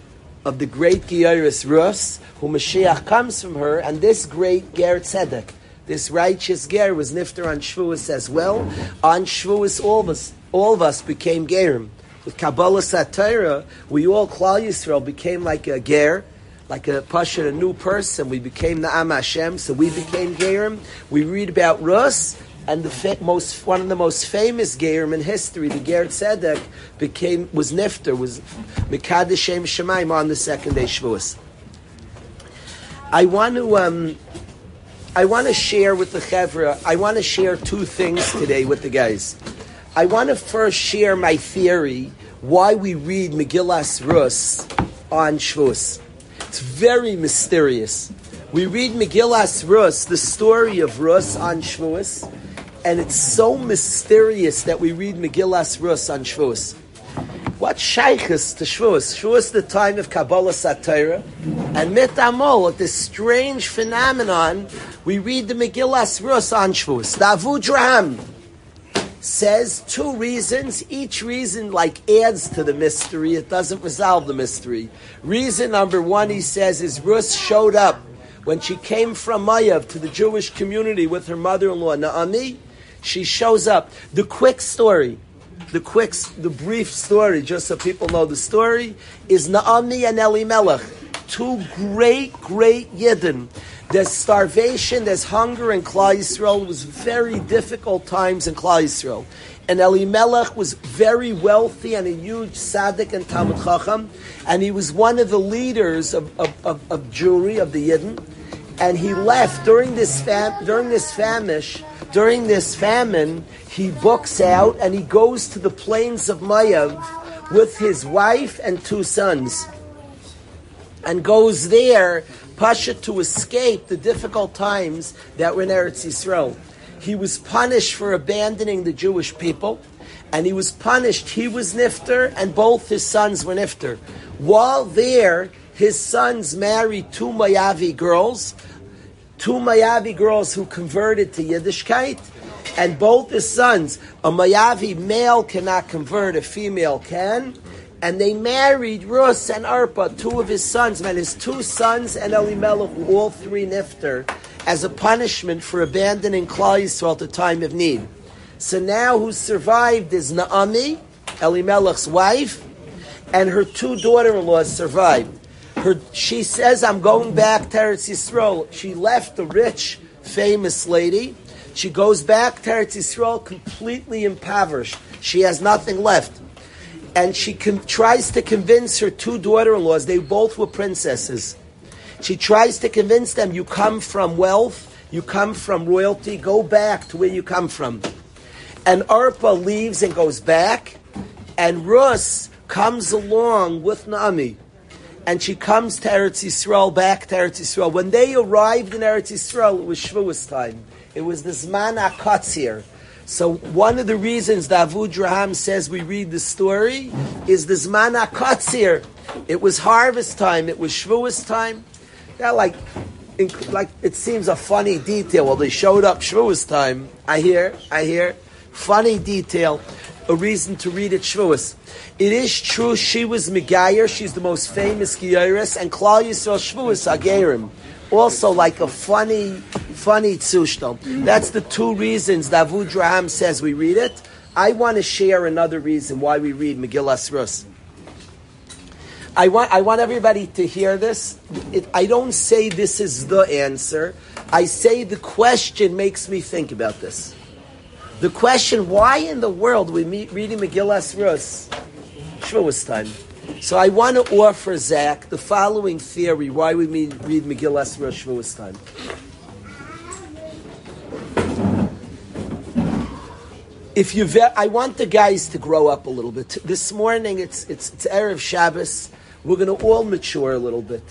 of 0.45 0.59
the 0.59 0.67
great 0.67 1.03
Geiris 1.03 1.67
Rus, 1.67 2.19
who 2.39 2.47
Mashiach 2.47 3.05
comes 3.05 3.41
from 3.41 3.55
her, 3.55 3.79
and 3.79 4.01
this 4.01 4.25
great 4.27 4.73
Ger 4.75 4.99
Tzedek, 4.99 5.49
this 5.87 6.11
righteous 6.11 6.67
Ger, 6.67 6.93
was 6.93 7.11
nifter 7.11 7.47
on 7.47 7.57
Shavuos 7.57 8.09
as 8.09 8.29
well. 8.29 8.59
On 9.03 9.25
Shavuos, 9.25 9.83
all 9.83 10.01
of 10.01 10.09
us, 10.09 10.33
all 10.51 10.75
of 10.75 10.83
us 10.83 11.01
became 11.01 11.47
Gerim. 11.47 11.89
With 12.23 12.37
Kabbalas 12.37 13.11
Torah, 13.11 13.65
we 13.89 14.05
all, 14.05 14.27
Klal 14.27 14.61
Yisrael, 14.61 15.03
became 15.03 15.43
like 15.43 15.65
a 15.65 15.79
Ger, 15.79 16.23
like 16.69 16.87
a 16.87 17.01
Pasha, 17.01 17.47
a 17.47 17.51
new 17.51 17.73
person. 17.73 18.29
We 18.29 18.39
became 18.39 18.81
the 18.81 18.93
Am 18.93 19.09
Hashem, 19.09 19.57
so 19.57 19.73
we 19.73 19.89
became 19.89 20.35
Gerim. 20.35 20.79
We 21.09 21.23
read 21.23 21.49
about 21.49 21.81
Rus, 21.81 22.41
and 22.67 22.83
the 22.83 22.89
fa- 22.89 23.17
most 23.21 23.65
one 23.65 23.81
of 23.81 23.89
the 23.89 23.95
most 23.95 24.25
famous 24.25 24.75
Gerim 24.75 25.13
in 25.13 25.21
history, 25.21 25.69
the 25.69 25.79
Ger 25.79 26.05
Tzedek, 26.05 26.61
became 26.97 27.49
was 27.53 27.71
Nifter, 27.71 28.17
was 28.17 28.41
Mikadeshem 28.89 29.63
Shemaim 29.63 30.11
on 30.11 30.27
the 30.27 30.35
second 30.35 30.75
day 30.75 30.83
Shavuos. 30.83 31.37
I 33.11 33.25
want 33.25 33.55
to 33.55 33.77
um, 33.77 34.17
I 35.15 35.25
want 35.25 35.47
to 35.47 35.53
share 35.53 35.95
with 35.95 36.11
the 36.11 36.19
chevra. 36.19 36.79
I 36.85 36.97
want 36.97 37.15
to 37.17 37.23
share 37.23 37.55
two 37.55 37.85
things 37.85 38.31
today 38.33 38.65
with 38.65 38.81
the 38.81 38.89
guys. 38.89 39.37
I 39.95 40.05
want 40.05 40.29
to 40.29 40.35
first 40.35 40.77
share 40.77 41.15
my 41.15 41.37
theory 41.37 42.11
why 42.41 42.75
we 42.75 42.93
read 42.93 43.31
Megillas 43.31 44.05
Rus 44.05 44.67
on 45.09 45.37
Shavuos. 45.37 46.01
It's 46.47 46.61
very 46.61 47.17
mysterious. 47.17 48.09
We 48.53 48.67
read 48.67 48.93
Megillas 48.93 49.67
Rus, 49.67 50.05
the 50.05 50.15
story 50.15 50.79
of 50.79 51.01
Rus 51.01 51.35
on 51.35 51.61
Shavuos, 51.61 52.23
and 52.85 53.01
it's 53.01 53.17
so 53.17 53.57
mysterious 53.57 54.63
that 54.63 54.79
we 54.79 54.93
read 54.93 55.17
Megillas 55.17 55.81
Rus 55.81 56.09
on 56.09 56.23
Shavuos. 56.23 56.73
What 57.59 57.77
shaykhs 57.77 58.53
to 58.53 58.63
Shavuos? 58.63 59.13
Shavuos 59.13 59.51
the 59.51 59.61
time 59.61 59.99
of 59.99 60.09
Kabbalas 60.09 60.63
Torah, 60.81 61.21
and 61.75 61.95
Mitamol, 61.95 62.77
this 62.77 62.93
strange 62.93 63.67
phenomenon, 63.67 64.69
we 65.03 65.19
read 65.19 65.49
the 65.49 65.53
Megillas 65.53 66.23
Rus 66.23 66.53
on 66.53 66.71
Shavuos. 66.71 67.17
The 67.17 67.25
Avudraham 67.25 68.17
says 69.27 69.81
two 69.87 70.15
reasons. 70.15 70.83
Each 70.89 71.21
reason 71.21 71.71
like 71.71 72.09
adds 72.09 72.49
to 72.49 72.63
the 72.63 72.73
mystery. 72.73 73.35
It 73.35 73.49
doesn't 73.49 73.83
resolve 73.83 74.25
the 74.25 74.33
mystery. 74.33 74.89
Reason 75.21 75.71
number 75.71 76.01
one, 76.01 76.29
he 76.29 76.41
says, 76.41 76.81
is 76.81 77.01
Rus 77.01 77.35
showed 77.35 77.75
up 77.75 77.99
when 78.45 78.59
she 78.59 78.77
came 78.77 79.13
from 79.13 79.45
Mayav 79.45 79.87
to 79.89 79.99
the 79.99 80.07
Jewish 80.09 80.51
community 80.51 81.05
with 81.07 81.27
her 81.27 81.35
mother-in-law 81.35 81.95
Naomi. 81.95 82.57
She 83.01 83.23
shows 83.23 83.67
up. 83.67 83.91
The 84.13 84.23
quick 84.23 84.61
story 84.61 85.19
the 85.71 85.79
quick, 85.81 86.13
the 86.37 86.49
brief 86.49 86.91
story, 86.91 87.41
just 87.41 87.67
so 87.67 87.75
people 87.75 88.07
know 88.07 88.25
the 88.25 88.35
story, 88.35 88.95
is 89.27 89.49
Naomi 89.49 90.05
and 90.05 90.17
Eli 90.17 90.39
Elimelech, 90.39 90.81
two 91.27 91.63
great, 91.75 92.33
great 92.33 92.93
Yidden. 92.95 93.47
There's 93.91 94.09
starvation, 94.09 95.05
there's 95.05 95.23
hunger 95.23 95.71
in 95.71 95.81
Klal 95.81 96.15
Yisrael. 96.15 96.61
It 96.61 96.67
was 96.67 96.83
very 96.83 97.39
difficult 97.39 98.05
times 98.05 98.47
in 98.47 98.55
Klal 98.55 98.83
Yisrael. 98.83 99.25
And 99.69 99.79
Elimelech 99.79 100.55
was 100.55 100.73
very 100.73 101.33
wealthy 101.33 101.95
and 101.95 102.07
a 102.07 102.13
huge 102.13 102.51
tzaddik 102.51 103.13
and 103.13 103.27
Talmud 103.27 103.61
Chacham, 103.63 104.09
and 104.47 104.61
he 104.63 104.71
was 104.71 104.93
one 104.93 105.19
of 105.19 105.29
the 105.29 105.39
leaders 105.39 106.13
of, 106.13 106.37
of, 106.39 106.65
of, 106.65 106.91
of 106.91 107.03
Jewry, 107.11 107.61
of 107.61 107.73
the 107.73 107.89
Yidden. 107.89 108.23
And 108.79 108.97
he 108.97 109.13
left 109.13 109.65
during 109.65 109.95
this 109.95 110.21
fam- 110.21 110.63
during 110.65 110.89
this 110.89 111.13
famish, 111.13 111.83
during 112.13 112.47
this 112.47 112.75
famine, 112.75 113.43
he 113.69 113.91
books 113.91 114.39
out 114.39 114.77
and 114.79 114.93
he 114.93 115.01
goes 115.01 115.49
to 115.49 115.59
the 115.59 115.69
plains 115.69 116.29
of 116.29 116.39
Mayav 116.39 117.51
with 117.51 117.77
his 117.77 118.05
wife 118.05 118.59
and 118.63 118.83
two 118.83 119.03
sons 119.03 119.67
and 121.05 121.23
goes 121.23 121.69
there, 121.69 122.23
Pasha, 122.55 122.93
to 122.93 123.19
escape 123.19 123.87
the 123.87 123.97
difficult 123.97 124.53
times 124.53 125.13
that 125.37 125.55
were 125.55 125.63
in 125.63 125.69
Eretz 125.69 126.05
Yisrael. 126.05 126.55
He 126.99 127.15
was 127.15 127.37
punished 127.37 127.93
for 127.93 128.13
abandoning 128.13 128.83
the 128.83 128.93
Jewish 128.93 129.37
people, 129.37 129.79
and 130.31 130.45
he 130.45 130.53
was 130.53 130.71
punished. 130.71 131.29
He 131.29 131.47
was 131.47 131.73
Nifter, 131.73 132.33
and 132.35 132.53
both 132.53 132.89
his 132.89 133.05
sons 133.05 133.45
were 133.45 133.55
Nifter. 133.55 133.97
While 134.39 134.85
there, 134.85 135.49
his 135.73 135.99
sons 135.99 136.55
married 136.55 137.11
two 137.11 137.29
Mayavi 137.29 137.95
girls, 137.95 138.55
two 139.37 139.53
Mayavi 139.53 140.15
girls 140.17 140.53
who 140.53 140.65
converted 140.65 141.33
to 141.33 141.43
Yiddishkeit, 141.43 142.19
and 142.77 142.99
both 142.99 143.29
his 143.29 143.47
sons, 143.47 143.99
a 144.23 144.31
Mayavi 144.31 144.97
male 144.97 145.43
cannot 145.43 145.87
convert, 145.87 146.35
a 146.35 146.41
female 146.41 146.99
can. 146.99 147.55
And 148.01 148.21
they 148.21 148.33
married 148.33 149.05
Rus 149.05 149.49
and 149.49 149.65
Arpa, 149.65 150.17
two 150.17 150.39
of 150.39 150.47
his 150.47 150.63
sons, 150.63 151.01
and 151.01 151.17
his 151.17 151.33
two 151.33 151.63
sons 151.63 152.15
and 152.15 152.33
Elimelech, 152.33 153.09
all 153.09 153.31
three 153.31 153.65
nifter, 153.65 154.29
as 154.67 154.83
a 154.83 154.89
punishment 154.89 155.63
for 155.63 155.81
abandoning 155.81 156.45
Klal 156.45 156.83
Yisrael 156.83 157.13
at 157.13 157.19
the 157.19 157.27
time 157.27 157.63
of 157.63 157.73
need. 157.73 158.07
So 158.59 158.79
now 158.79 159.17
who 159.17 159.31
survived 159.31 160.13
is 160.13 160.31
Naomi, 160.31 160.99
Elimelech's 161.41 162.07
wife, 162.07 162.63
and 163.33 163.49
her 163.49 163.63
two 163.63 163.95
daughter-in-laws 163.95 164.71
survived. 164.71 165.39
Her, 165.77 165.99
she 166.13 166.43
says, 166.43 166.83
I'm 166.83 167.01
going 167.01 167.33
back 167.33 167.69
to 167.71 167.77
Eretz 167.77 168.09
Yisrael. 168.09 168.71
She 168.71 168.93
left 168.93 169.39
a 169.39 169.45
rich, 169.45 169.99
famous 170.21 170.87
lady. 170.87 171.35
She 171.73 171.89
goes 171.89 172.23
back 172.23 172.61
to 172.63 172.69
Eretz 172.69 172.97
Yisrael 172.97 173.43
completely 173.43 174.23
impoverished. 174.23 174.97
She 175.21 175.41
has 175.41 175.61
nothing 175.61 176.01
left 176.01 176.41
and 177.17 177.35
she 177.35 177.55
tries 177.55 178.29
to 178.29 178.43
convince 178.43 178.99
her 178.99 179.09
two 179.09 179.39
daughter-in-laws. 179.39 180.05
They 180.05 180.19
both 180.19 180.59
were 180.59 180.67
princesses. 180.67 181.55
She 182.21 182.37
tries 182.37 182.77
to 182.79 182.89
convince 182.89 183.33
them, 183.33 183.53
"You 183.53 183.63
come 183.63 184.01
from 184.01 184.37
wealth, 184.37 184.85
you 185.09 185.23
come 185.23 185.55
from 185.55 185.87
royalty. 185.87 186.37
Go 186.37 186.61
back 186.61 187.07
to 187.07 187.17
where 187.17 187.33
you 187.37 187.41
come 187.41 187.69
from." 187.69 188.03
And 188.85 189.01
Arpa 189.07 189.51
leaves 189.65 190.03
and 190.03 190.13
goes 190.13 190.39
back, 190.39 190.99
and 191.57 191.87
Rus 191.87 192.49
comes 192.67 193.11
along 193.11 193.81
with 193.81 194.07
Naomi, 194.07 194.57
and 195.25 195.41
she 195.41 195.55
comes 195.55 195.99
to 196.01 196.09
Eretz 196.09 196.45
Yisrael, 196.45 196.93
back 196.93 197.25
to 197.29 197.35
Eretz 197.35 197.59
Yisrael. 197.59 197.91
When 197.91 198.11
they 198.11 198.35
arrived 198.35 198.93
in 198.93 199.01
Eretz 199.01 199.31
Yisrael, 199.31 199.79
it 199.79 199.85
was 199.85 199.97
Shavuos 199.97 200.47
time. 200.47 200.83
It 201.15 201.21
was 201.21 201.41
the 201.41 201.55
Zman 201.61 201.97
HaKatzir. 201.97 202.83
So 203.27 203.55
one 203.55 203.99
of 203.99 204.07
the 204.07 204.15
reasons 204.15 204.69
that 204.69 204.87
Avudraham 204.87 205.53
says 205.53 205.89
we 205.89 206.01
read 206.01 206.31
the 206.31 206.39
story 206.39 207.11
is 207.45 207.65
the 207.65 207.73
Zman 207.73 208.15
HaKatzir. 208.17 209.03
It 209.49 209.59
was 209.59 209.79
harvest 209.79 210.37
time. 210.37 210.69
It 210.69 210.79
was 210.79 210.93
Shavuos 210.93 211.45
time. 211.45 211.83
That 212.37 212.55
like, 212.55 212.73
inc- 213.35 213.69
like 213.73 213.89
it 214.01 214.15
seems 214.15 214.47
a 214.47 214.55
funny 214.55 214.97
detail. 214.97 215.45
Well, 215.45 215.57
they 215.57 215.67
showed 215.67 216.05
up 216.05 216.21
Shavuos 216.21 216.65
time. 216.65 217.09
I 217.27 217.41
hear, 217.41 217.75
I 217.91 218.05
hear, 218.05 218.31
funny 218.71 219.19
detail. 219.19 219.81
A 220.29 220.35
reason 220.35 220.77
to 220.77 220.89
read 220.89 221.11
it 221.11 221.21
Shavuos. 221.21 221.75
It 222.17 222.31
is 222.31 222.61
true 222.61 222.95
she 222.95 223.25
was 223.25 223.49
Megayer. 223.49 224.07
She's 224.07 224.35
the 224.35 224.41
most 224.41 224.73
famous 224.73 225.17
Giyaris, 225.17 225.75
and 225.75 225.91
Klal 225.91 226.23
Yisrael 226.23 226.59
Shavuos 226.59 227.13
Agerim 227.13 227.71
also 228.11 228.51
like 228.51 228.79
a 228.79 228.87
funny, 228.87 229.51
funny 229.93 230.37
tzushtom. 230.37 230.99
That's 231.25 231.51
the 231.51 231.61
two 231.61 231.95
reasons 231.95 232.49
that 232.49 232.69
says 233.29 233.61
we 233.61 233.73
read 233.73 233.97
it. 233.97 234.21
I 234.55 234.71
want 234.71 234.97
to 234.97 235.03
share 235.03 235.45
another 235.45 235.79
reason 235.79 236.19
why 236.19 236.39
we 236.39 236.51
read 236.51 236.79
Megillas 236.79 237.31
Rus. 237.31 237.65
I 239.35 239.49
want, 239.49 239.71
I 239.71 239.81
want 239.81 240.01
everybody 240.01 240.47
to 240.47 240.65
hear 240.65 240.97
this. 240.97 241.39
It, 241.71 241.87
I 241.93 242.07
don't 242.07 242.31
say 242.31 242.69
this 242.69 242.99
is 242.99 243.27
the 243.27 243.41
answer. 243.41 244.15
I 244.51 244.65
say 244.65 245.03
the 245.03 245.17
question 245.17 245.95
makes 245.95 246.27
me 246.27 246.41
think 246.41 246.71
about 246.71 246.99
this. 247.01 247.35
The 248.19 248.31
question, 248.31 248.89
why 248.89 249.17
in 249.17 249.41
the 249.41 249.49
world 249.49 249.91
we 249.91 250.03
meet 250.03 250.33
reading 250.33 250.57
Megillas 250.57 251.15
Rus 251.21 251.69
Shavuos 252.39 252.87
time? 252.87 253.26
So 253.61 253.77
I 253.77 253.89
want 253.89 254.15
to 254.17 254.35
offer 254.35 254.77
Zach 254.77 255.29
the 255.29 255.37
following 255.37 255.99
theory 255.99 256.49
why 256.49 256.73
we 256.73 256.85
read 256.85 257.43
Megillas 257.43 257.99
Rus 257.99 258.23
Shavuos 258.23 258.55
time. 258.55 258.75
If 263.95 264.13
you, 264.13 264.25
ve- 264.25 264.53
I 264.55 264.67
want 264.67 264.97
the 264.97 265.07
guys 265.07 265.49
to 265.49 265.57
grow 265.57 265.87
up 265.87 266.05
a 266.05 266.09
little 266.09 266.31
bit. 266.31 266.57
This 266.63 266.91
morning, 266.91 267.39
it's 267.39 267.63
it's 267.69 267.91
it's 267.93 268.05
erev 268.05 268.39
Shabbos. 268.39 269.09
We're 269.43 269.55
going 269.55 269.75
to 269.75 269.83
all 269.83 270.03
mature 270.03 270.53
a 270.53 270.59
little 270.59 270.83
bit 270.83 271.03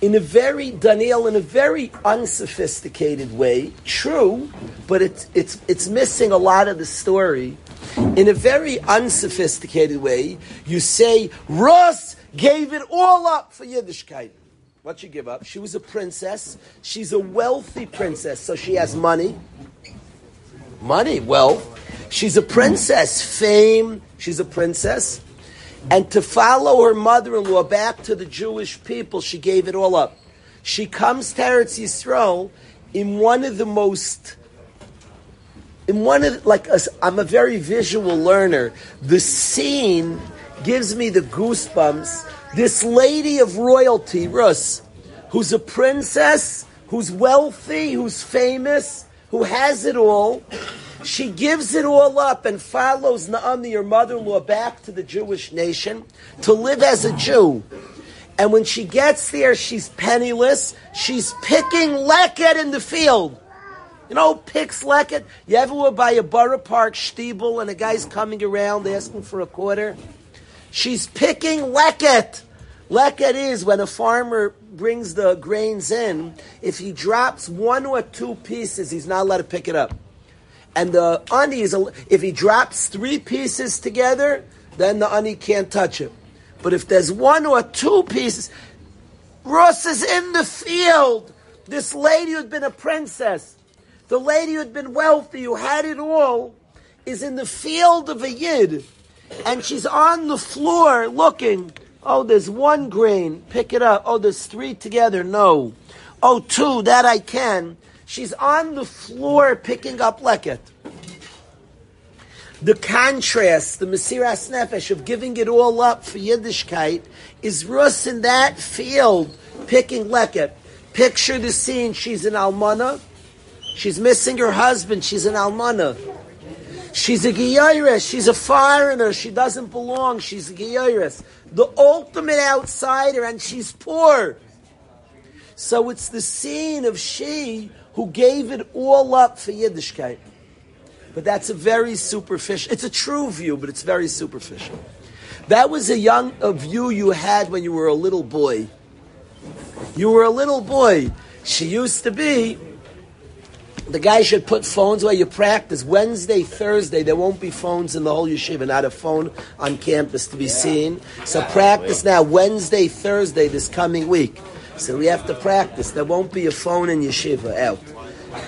in 0.00 0.14
a 0.14 0.20
very 0.20 0.70
Daniel, 0.70 1.26
in 1.26 1.36
a 1.36 1.40
very 1.40 1.90
unsophisticated 2.04 3.36
way. 3.36 3.72
True, 3.84 4.50
but 4.86 5.02
it's 5.02 5.28
it's 5.34 5.60
it's 5.68 5.88
missing 5.88 6.32
a 6.32 6.36
lot 6.36 6.68
of 6.68 6.78
the 6.78 6.86
story. 6.86 7.56
In 7.96 8.28
a 8.28 8.34
very 8.34 8.80
unsophisticated 8.80 9.98
way, 9.98 10.38
you 10.66 10.80
say 10.80 11.30
Rus 11.48 12.16
gave 12.36 12.72
it 12.72 12.82
all 12.90 13.26
up 13.26 13.52
for 13.52 13.64
Yiddishkeit. 13.64 14.30
What 14.82 15.00
she 15.00 15.08
give 15.08 15.26
up? 15.26 15.44
She 15.44 15.58
was 15.58 15.74
a 15.74 15.80
princess. 15.80 16.56
She's 16.82 17.12
a 17.12 17.18
wealthy 17.18 17.86
princess, 17.86 18.38
so 18.38 18.54
she 18.54 18.74
has 18.74 18.94
money. 18.94 19.36
Money, 20.80 21.20
wealth. 21.20 21.80
She's 22.10 22.36
a 22.36 22.42
princess, 22.42 23.20
fame. 23.40 24.00
She's 24.18 24.38
a 24.38 24.44
princess. 24.44 25.20
And 25.90 26.10
to 26.12 26.22
follow 26.22 26.82
her 26.84 26.94
mother-in-law 26.94 27.64
back 27.64 28.02
to 28.04 28.14
the 28.14 28.26
Jewish 28.26 28.82
people, 28.84 29.20
she 29.20 29.38
gave 29.38 29.68
it 29.68 29.74
all 29.74 29.96
up. 29.96 30.16
She 30.62 30.86
comes 30.86 31.32
to 31.34 31.42
Eretz 31.42 31.80
Yisrael 31.80 32.50
in 32.92 33.18
one 33.18 33.44
of 33.44 33.58
the 33.58 33.66
most, 33.66 34.36
in 35.88 36.00
one 36.00 36.24
of, 36.24 36.44
like, 36.46 36.68
i 36.68 36.78
I'm 37.02 37.18
a 37.18 37.24
very 37.24 37.58
visual 37.58 38.16
learner. 38.16 38.72
The 39.02 39.20
scene 39.20 40.20
gives 40.64 40.94
me 40.94 41.10
the 41.10 41.20
goosebumps. 41.20 42.54
This 42.54 42.82
lady 42.82 43.38
of 43.38 43.58
royalty, 43.58 44.28
Rus, 44.28 44.82
who's 45.30 45.52
a 45.52 45.58
princess, 45.58 46.64
who's 46.88 47.10
wealthy, 47.10 47.92
who's 47.92 48.22
famous, 48.22 49.04
who 49.30 49.42
has 49.42 49.84
it 49.84 49.96
all, 49.96 50.42
she 51.04 51.30
gives 51.30 51.74
it 51.74 51.84
all 51.84 52.18
up 52.18 52.46
and 52.46 52.60
follows 52.60 53.28
Naomi, 53.28 53.72
her 53.72 53.82
mother-in-law, 53.82 54.40
back 54.40 54.82
to 54.84 54.92
the 54.92 55.02
Jewish 55.02 55.52
nation 55.52 56.04
to 56.42 56.52
live 56.52 56.82
as 56.82 57.04
a 57.04 57.12
Jew. 57.16 57.62
And 58.38 58.52
when 58.52 58.64
she 58.64 58.84
gets 58.84 59.30
there, 59.30 59.54
she's 59.54 59.88
penniless. 59.90 60.74
She's 60.94 61.34
picking 61.42 61.90
leket 61.90 62.60
in 62.60 62.70
the 62.70 62.80
field. 62.80 63.40
You 64.08 64.14
know, 64.14 64.34
picks 64.34 64.84
leket. 64.84 65.24
You 65.46 65.56
ever 65.56 65.74
were 65.74 65.90
by 65.90 66.12
a 66.12 66.22
borough 66.22 66.58
park 66.58 66.94
stiebel 66.94 67.60
and 67.60 67.68
a 67.70 67.74
guy's 67.74 68.04
coming 68.04 68.42
around 68.42 68.86
asking 68.86 69.22
for 69.22 69.40
a 69.40 69.46
quarter? 69.46 69.96
She's 70.70 71.06
picking 71.06 71.60
leket. 71.60 72.42
Leket 72.90 73.34
is 73.34 73.64
when 73.64 73.80
a 73.80 73.86
farmer 73.86 74.54
brings 74.72 75.14
the 75.14 75.34
grains 75.34 75.90
in, 75.90 76.34
if 76.62 76.78
he 76.78 76.92
drops 76.92 77.48
one 77.48 77.84
or 77.84 78.02
two 78.02 78.36
pieces, 78.36 78.90
he's 78.90 79.06
not 79.06 79.22
allowed 79.22 79.38
to 79.38 79.44
pick 79.44 79.66
it 79.66 79.74
up 79.74 79.92
and 80.76 80.92
the 80.92 81.22
ani 81.32 81.62
is 81.62 81.74
if 82.10 82.20
he 82.20 82.30
drops 82.30 82.88
three 82.88 83.18
pieces 83.18 83.80
together, 83.80 84.44
then 84.76 84.98
the 84.98 85.10
ani 85.10 85.34
can't 85.34 85.72
touch 85.72 86.02
it. 86.02 86.12
But 86.62 86.74
if 86.74 86.86
there's 86.86 87.10
one 87.10 87.46
or 87.46 87.62
two 87.62 88.02
pieces, 88.02 88.50
Rus 89.42 89.86
is 89.86 90.04
in 90.04 90.32
the 90.32 90.44
field. 90.44 91.32
This 91.64 91.94
lady 91.94 92.32
who'd 92.32 92.50
been 92.50 92.62
a 92.62 92.70
princess, 92.70 93.55
the 94.08 94.18
lady 94.18 94.54
who'd 94.54 94.72
been 94.72 94.94
wealthy, 94.94 95.42
who 95.44 95.56
had 95.56 95.84
it 95.84 95.98
all, 95.98 96.54
is 97.04 97.22
in 97.22 97.36
the 97.36 97.46
field 97.46 98.08
of 98.08 98.22
a 98.22 98.30
yid, 98.30 98.84
and 99.44 99.64
she's 99.64 99.86
on 99.86 100.28
the 100.28 100.38
floor 100.38 101.08
looking. 101.08 101.72
Oh, 102.02 102.22
there's 102.22 102.48
one 102.48 102.88
grain. 102.88 103.42
Pick 103.50 103.72
it 103.72 103.82
up. 103.82 104.02
Oh, 104.06 104.18
there's 104.18 104.46
three 104.46 104.74
together. 104.74 105.24
No. 105.24 105.72
Oh, 106.22 106.38
two. 106.38 106.82
That 106.82 107.04
I 107.04 107.18
can. 107.18 107.76
She's 108.04 108.32
on 108.34 108.76
the 108.76 108.84
floor 108.84 109.56
picking 109.56 110.00
up 110.00 110.20
leket. 110.20 110.60
The 112.62 112.74
contrast, 112.74 113.80
the 113.80 113.86
Mesiras 113.86 114.50
Nefesh 114.50 114.90
of 114.90 115.04
giving 115.04 115.36
it 115.36 115.48
all 115.48 115.80
up 115.80 116.04
for 116.04 116.18
Yiddishkeit 116.18 117.02
is 117.42 117.66
Rus 117.66 118.06
in 118.06 118.22
that 118.22 118.58
field 118.58 119.36
picking 119.66 120.04
leket. 120.04 120.52
Picture 120.92 121.38
the 121.38 121.52
scene. 121.52 121.92
She's 121.92 122.24
an 122.24 122.34
almana. 122.34 123.00
She's 123.76 124.00
missing 124.00 124.38
her 124.38 124.50
husband. 124.50 125.04
She's 125.04 125.26
an 125.26 125.34
almana. 125.34 125.98
She's 126.94 127.26
a 127.26 127.32
Giyaris. 127.32 128.08
She's 128.08 128.26
a 128.26 128.32
foreigner. 128.32 129.12
She 129.12 129.30
doesn't 129.30 129.66
belong. 129.66 130.18
She's 130.18 130.50
a 130.50 130.54
Giyaris. 130.54 131.22
The 131.52 131.68
ultimate 131.76 132.38
outsider, 132.38 133.22
and 133.22 133.40
she's 133.40 133.72
poor. 133.72 134.38
So 135.56 135.90
it's 135.90 136.08
the 136.08 136.22
scene 136.22 136.86
of 136.86 136.98
she 136.98 137.70
who 137.92 138.06
gave 138.06 138.50
it 138.50 138.66
all 138.72 139.14
up 139.14 139.38
for 139.38 139.52
Yiddishkeit. 139.52 140.16
But 141.14 141.24
that's 141.24 141.50
a 141.50 141.54
very 141.54 141.96
superficial, 141.96 142.72
it's 142.72 142.84
a 142.84 142.90
true 142.90 143.30
view, 143.30 143.58
but 143.58 143.68
it's 143.68 143.82
very 143.82 144.08
superficial. 144.08 144.82
That 145.48 145.68
was 145.68 145.90
a 145.90 145.98
young 145.98 146.32
a 146.40 146.54
view 146.54 146.88
you 146.88 147.10
had 147.10 147.50
when 147.50 147.62
you 147.62 147.72
were 147.72 147.88
a 147.88 147.94
little 147.94 148.22
boy. 148.22 148.68
You 149.96 150.12
were 150.12 150.24
a 150.24 150.30
little 150.30 150.62
boy. 150.62 151.12
She 151.44 151.66
used 151.66 152.04
to 152.04 152.10
be. 152.10 152.58
The 153.88 154.00
guy 154.00 154.22
should 154.22 154.46
put 154.46 154.64
phones 154.64 155.04
where 155.04 155.14
you 155.14 155.26
practice. 155.26 155.84
Wednesday, 155.84 156.42
Thursday, 156.42 157.04
there 157.04 157.14
won't 157.14 157.40
be 157.40 157.50
phones 157.50 157.94
in 157.94 158.02
the 158.02 158.12
whole 158.12 158.26
yeshiva, 158.26 158.66
not 158.66 158.84
a 158.84 158.90
phone 158.90 159.30
on 159.60 159.78
campus 159.78 160.26
to 160.28 160.36
be 160.36 160.44
yeah. 160.44 160.50
seen. 160.50 161.00
So 161.24 161.38
yeah, 161.38 161.52
practice 161.52 162.04
now. 162.04 162.22
Wednesday, 162.22 162.88
Thursday, 162.88 163.46
this 163.46 163.68
coming 163.68 164.08
week. 164.08 164.40
So 164.76 164.98
we 164.98 165.06
have 165.06 165.24
to 165.26 165.34
practice. 165.34 165.92
There 165.92 166.04
won't 166.04 166.32
be 166.32 166.46
a 166.46 166.50
phone 166.50 166.90
in 166.90 167.00
yeshiva 167.00 167.56
out. 167.56 167.78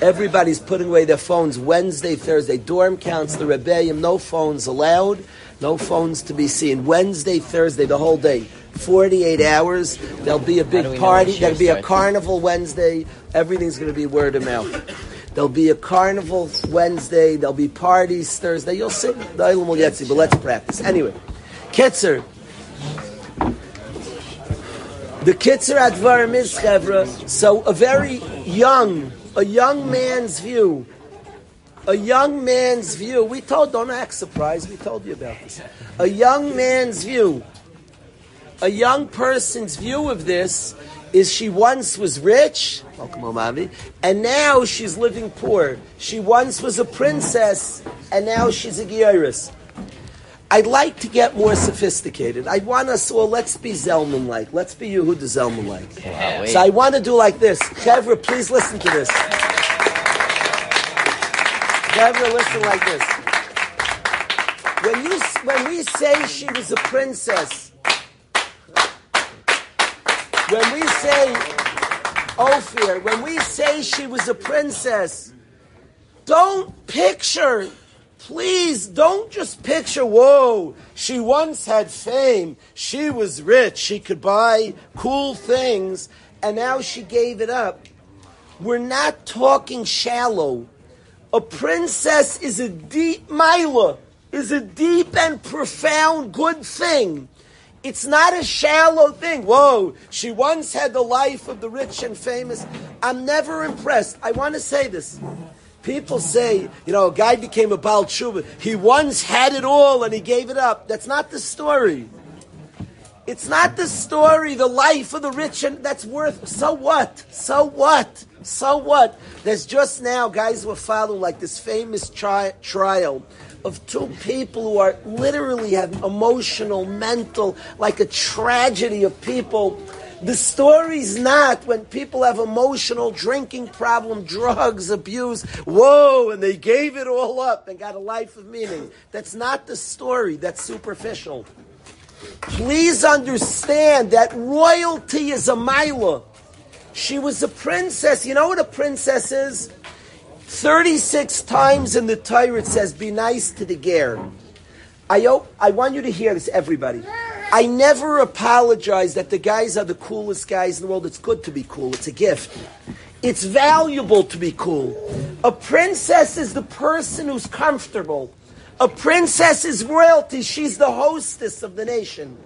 Everybody's 0.03 0.59
putting 0.59 0.89
away 0.89 1.05
their 1.05 1.17
phones 1.17 1.59
Wednesday, 1.59 2.17
Thursday. 2.17 2.59
Dorm 2.59 2.97
counts, 2.97 3.37
the 3.37 3.47
rebellion, 3.47 4.01
no 4.01 4.19
phones 4.19 4.67
allowed, 4.67 5.25
no 5.61 5.79
phones 5.79 6.21
to 6.23 6.35
be 6.35 6.49
seen. 6.49 6.85
Wednesday, 6.85 7.39
Thursday, 7.39 7.87
the 7.87 7.97
whole 7.97 8.19
day. 8.19 8.41
48 8.73 9.41
hours. 9.41 9.99
There'll 10.23 10.39
be 10.39 10.59
a 10.59 10.65
big 10.65 10.99
party. 10.99 11.33
There'll 11.33 11.59
be 11.59 11.69
a 11.69 11.83
carnival 11.83 12.41
Wednesday. 12.41 13.07
Everything's 13.35 13.79
going 13.79 13.91
to 13.91 13.97
be 13.97 14.07
word 14.07 14.37
of 14.37 14.45
mouth. 14.45 15.17
There'll 15.39 15.49
be 15.49 15.69
a 15.69 15.77
carnival 15.77 16.51
Wednesday. 16.69 17.37
There'll 17.37 17.55
be 17.55 17.69
parties 17.69 18.41
Thursday. 18.41 18.75
You'll 18.75 18.91
see. 18.91 19.13
The 19.13 19.45
Ilam 19.45 19.69
will 19.69 19.77
get 19.77 19.97
but 20.09 20.15
let's 20.15 20.37
practice. 20.39 20.81
Anyway, 20.81 21.15
Kitzer. 21.71 22.25
The 25.23 25.35
Kitzer 25.35 25.79
Advarim 25.79 26.35
is 26.35 26.53
Chevra. 26.55 27.07
So 27.29 27.61
a 27.63 27.73
very 27.73 28.17
young, 28.47 29.13
a 29.37 29.45
young 29.45 29.89
man's 29.89 30.41
view. 30.41 30.85
A 31.87 31.95
young 31.95 32.45
man's 32.45 32.97
view. 32.97 33.23
We 33.23 33.41
told, 33.41 33.71
don't 33.71 33.93
act 33.93 34.15
surprised, 34.15 34.69
we 34.69 34.77
told 34.77 35.07
you 35.07 35.13
about 35.13 35.39
this. 35.39 35.63
A 36.01 36.09
young 36.09 36.57
man's 36.57 37.05
view. 37.05 37.45
A 38.61 38.69
young 38.69 39.07
person's 39.07 39.77
view 39.77 40.11
of 40.11 40.25
this 40.25 40.75
is 41.13 41.33
she 41.33 41.49
once 41.49 41.99
was 41.99 42.21
rich, 42.21 42.83
and 44.03 44.23
now 44.23 44.65
she's 44.65 44.97
living 44.97 45.31
poor. 45.31 45.79
She 45.99 46.21
once 46.21 46.63
was 46.63 46.79
a 46.79 46.85
princess, 46.85 47.83
and 48.13 48.27
now 48.27 48.51
she's 48.51 48.79
a 48.79 48.85
Geiris. 48.85 49.53
I'd 50.51 50.67
like 50.67 50.99
to 51.01 51.09
get 51.09 51.37
more 51.37 51.55
sophisticated. 51.55 52.47
I 52.49 52.59
want 52.59 52.89
us 52.89 53.11
all, 53.11 53.29
let's 53.29 53.59
be 53.59 53.73
Zelman 53.73 54.27
like. 54.27 54.51
Let's 54.53 54.75
be 54.75 54.89
Yehuda 54.89 55.25
Zelman 55.25 55.67
like. 55.67 56.05
Wow, 56.05 56.47
so 56.47 56.61
I 56.61 56.71
want 56.71 56.95
to 56.95 57.03
do 57.03 57.15
like 57.15 57.39
this. 57.39 57.59
Chevra, 57.59 58.21
please 58.23 58.51
listen 58.51 58.79
to 58.79 58.89
this. 58.89 59.11
Chevra, 61.93 62.33
listen 62.33 62.63
like 62.63 62.85
this. 62.87 63.03
When, 64.85 65.05
you, 65.05 65.21
when 65.45 65.69
we 65.69 65.83
say 65.83 66.27
she 66.27 66.47
was 66.53 66.71
a 66.71 66.77
princess, 66.77 67.68
when 70.59 70.81
we 70.81 70.87
say, 70.87 71.35
Ophir, 72.39 73.01
when 73.01 73.23
we 73.23 73.39
say 73.39 73.83
she 73.83 74.07
was 74.07 74.29
a 74.29 74.35
princess, 74.35 75.33
don't 76.25 76.87
picture 76.87 77.69
Please 78.19 78.87
don't 78.87 79.31
just 79.31 79.63
picture, 79.63 80.05
whoa, 80.05 80.75
she 80.95 81.21
once 81.21 81.65
had 81.65 81.91
fame, 81.91 82.57
she 82.75 83.11
was 83.11 83.41
rich, 83.41 83.79
she 83.79 84.01
could 84.01 84.21
buy 84.21 84.75
cool 84.97 85.35
things, 85.35 86.09
and 86.43 86.57
now 86.57 86.81
she 86.81 87.03
gave 87.03 87.41
it 87.41 87.49
up. 87.49 87.87
We're 88.61 88.79
not 88.79 89.25
talking 89.25 89.85
shallow. 89.85 90.67
A 91.33 91.41
princess 91.41 92.43
is 92.43 92.59
a 92.59 92.69
deep 92.69 93.31
mila, 93.31 93.99
is 94.33 94.51
a 94.51 94.61
deep 94.61 95.17
and 95.17 95.43
profound 95.43 96.35
good 96.35 96.67
thing. 96.67 97.29
It's 97.83 98.05
not 98.05 98.37
a 98.37 98.43
shallow 98.43 99.13
thing. 99.13 99.45
Whoa, 99.45 99.95
she 100.11 100.31
once 100.31 100.73
had 100.73 100.93
the 100.93 101.03
life 101.03 101.49
of 101.49 101.61
the 101.61 101.71
rich 101.71 102.03
and 102.03 102.17
famous. 102.17 102.67
I'm 103.03 103.25
never 103.25 103.65
impressed. 103.65 104.19
I 104.23 104.33
want 104.33 104.55
to 104.55 104.61
say 104.61 104.89
this. 104.89 105.21
People 105.83 106.19
say, 106.19 106.69
you 106.87 106.93
know, 106.93 107.07
a 107.07 107.15
guy 107.15 107.37
became 107.37 107.73
a 107.73 107.77
Baal 107.77 108.05
Tshuva. 108.05 108.45
He 108.61 108.75
once 108.75 109.23
had 109.23 109.55
it 109.55 109.65
all 109.65 110.03
and 110.03 110.13
he 110.13 110.21
gave 110.21 110.51
it 110.51 110.59
up. 110.59 110.89
That's 110.89 111.07
not 111.07 111.31
the 111.31 111.39
story. 111.39 112.09
It's 113.29 113.47
not 113.47 113.77
the 113.77 113.87
story, 113.87 114.55
the 114.55 114.67
life 114.67 115.13
of 115.13 115.21
the 115.21 115.31
rich, 115.31 115.63
and 115.63 115.85
that's 115.85 116.05
worth. 116.05 116.49
So 116.49 116.73
what? 116.73 117.25
So 117.31 117.65
what? 117.65 118.25
So 118.43 118.79
what? 118.79 119.21
There's 119.45 119.67
just 119.67 120.03
now 120.03 120.31
guys 120.31 120.65
were 120.65 120.75
following 120.75 121.21
like 121.21 121.39
this 121.39 121.61
famous 121.61 122.09
tri- 122.09 122.55
trial 122.63 123.23
of 123.65 123.85
two 123.87 124.07
people 124.23 124.63
who 124.63 124.79
are 124.79 124.97
literally 125.05 125.73
have 125.73 125.93
emotional, 126.03 126.85
mental, 126.85 127.57
like 127.79 128.01
a 128.01 128.07
tragedy 128.07 129.05
of 129.05 129.21
people. 129.21 129.81
The 130.23 130.35
story's 130.35 131.17
not 131.17 131.65
when 131.65 131.85
people 131.85 132.25
have 132.25 132.39
emotional 132.39 133.13
drinking 133.13 133.69
problem, 133.69 134.25
drugs, 134.25 134.91
abuse. 134.91 135.43
Whoa, 135.65 136.31
and 136.31 136.43
they 136.43 136.57
gave 136.57 136.97
it 136.97 137.07
all 137.07 137.41
up 137.41 137.69
and 137.69 137.79
got 137.79 137.95
a 137.95 138.01
life 138.01 138.37
of 138.37 138.47
meaning. 138.47 138.91
That's 139.13 139.35
not 139.35 139.67
the 139.67 139.77
story. 139.77 140.37
That's 140.37 140.63
superficial. 140.63 141.47
Please 142.41 143.05
understand 143.05 144.11
that 144.11 144.33
royalty 144.35 145.31
is 145.31 145.47
a 145.49 145.55
mila. 145.55 146.23
She 146.93 147.21
was 147.21 147.41
a 147.45 147.49
princess. 147.49 148.27
You 148.27 148.35
know 148.35 148.49
what 148.49 148.59
a 148.59 148.65
princess 148.65 149.31
is? 149.31 149.71
36 150.49 151.43
times 151.43 151.95
in 151.95 152.07
the 152.07 152.17
Torah 152.17 152.59
it 152.59 152.67
says, 152.67 152.95
be 152.95 153.11
nice 153.11 153.51
to 153.51 153.67
the 153.67 153.77
ger. 153.77 154.19
I, 155.11 155.21
hope, 155.21 155.55
I 155.61 155.71
want 155.71 155.95
you 155.95 156.01
to 156.01 156.11
hear 156.11 156.33
this, 156.33 156.49
everybody. 156.49 157.03
I 157.53 157.67
never 157.67 158.19
apologize 158.19 159.13
that 159.15 159.29
the 159.29 159.39
guys 159.39 159.77
are 159.77 159.85
the 159.85 159.95
coolest 159.95 160.49
guys 160.49 160.81
in 160.81 160.87
the 160.87 160.91
world. 160.91 161.05
It's 161.05 161.19
good 161.19 161.45
to 161.45 161.51
be 161.51 161.67
cool. 161.69 161.93
It's 161.93 162.07
a 162.07 162.13
gift. 162.13 162.59
It's 163.23 163.45
valuable 163.45 164.25
to 164.25 164.39
be 164.39 164.53
cool. 164.57 164.97
A 165.45 165.53
princess 165.53 166.39
is 166.39 166.55
the 166.55 166.63
person 166.63 167.29
who's 167.29 167.47
comfortable. 167.47 168.33
A 168.81 168.89
princess 168.89 169.67
is 169.67 169.85
royalty. 169.85 170.41
She's 170.41 170.79
the 170.79 170.91
hostess 170.91 171.63
of 171.63 171.77
the 171.77 171.85
nation. 171.85 172.39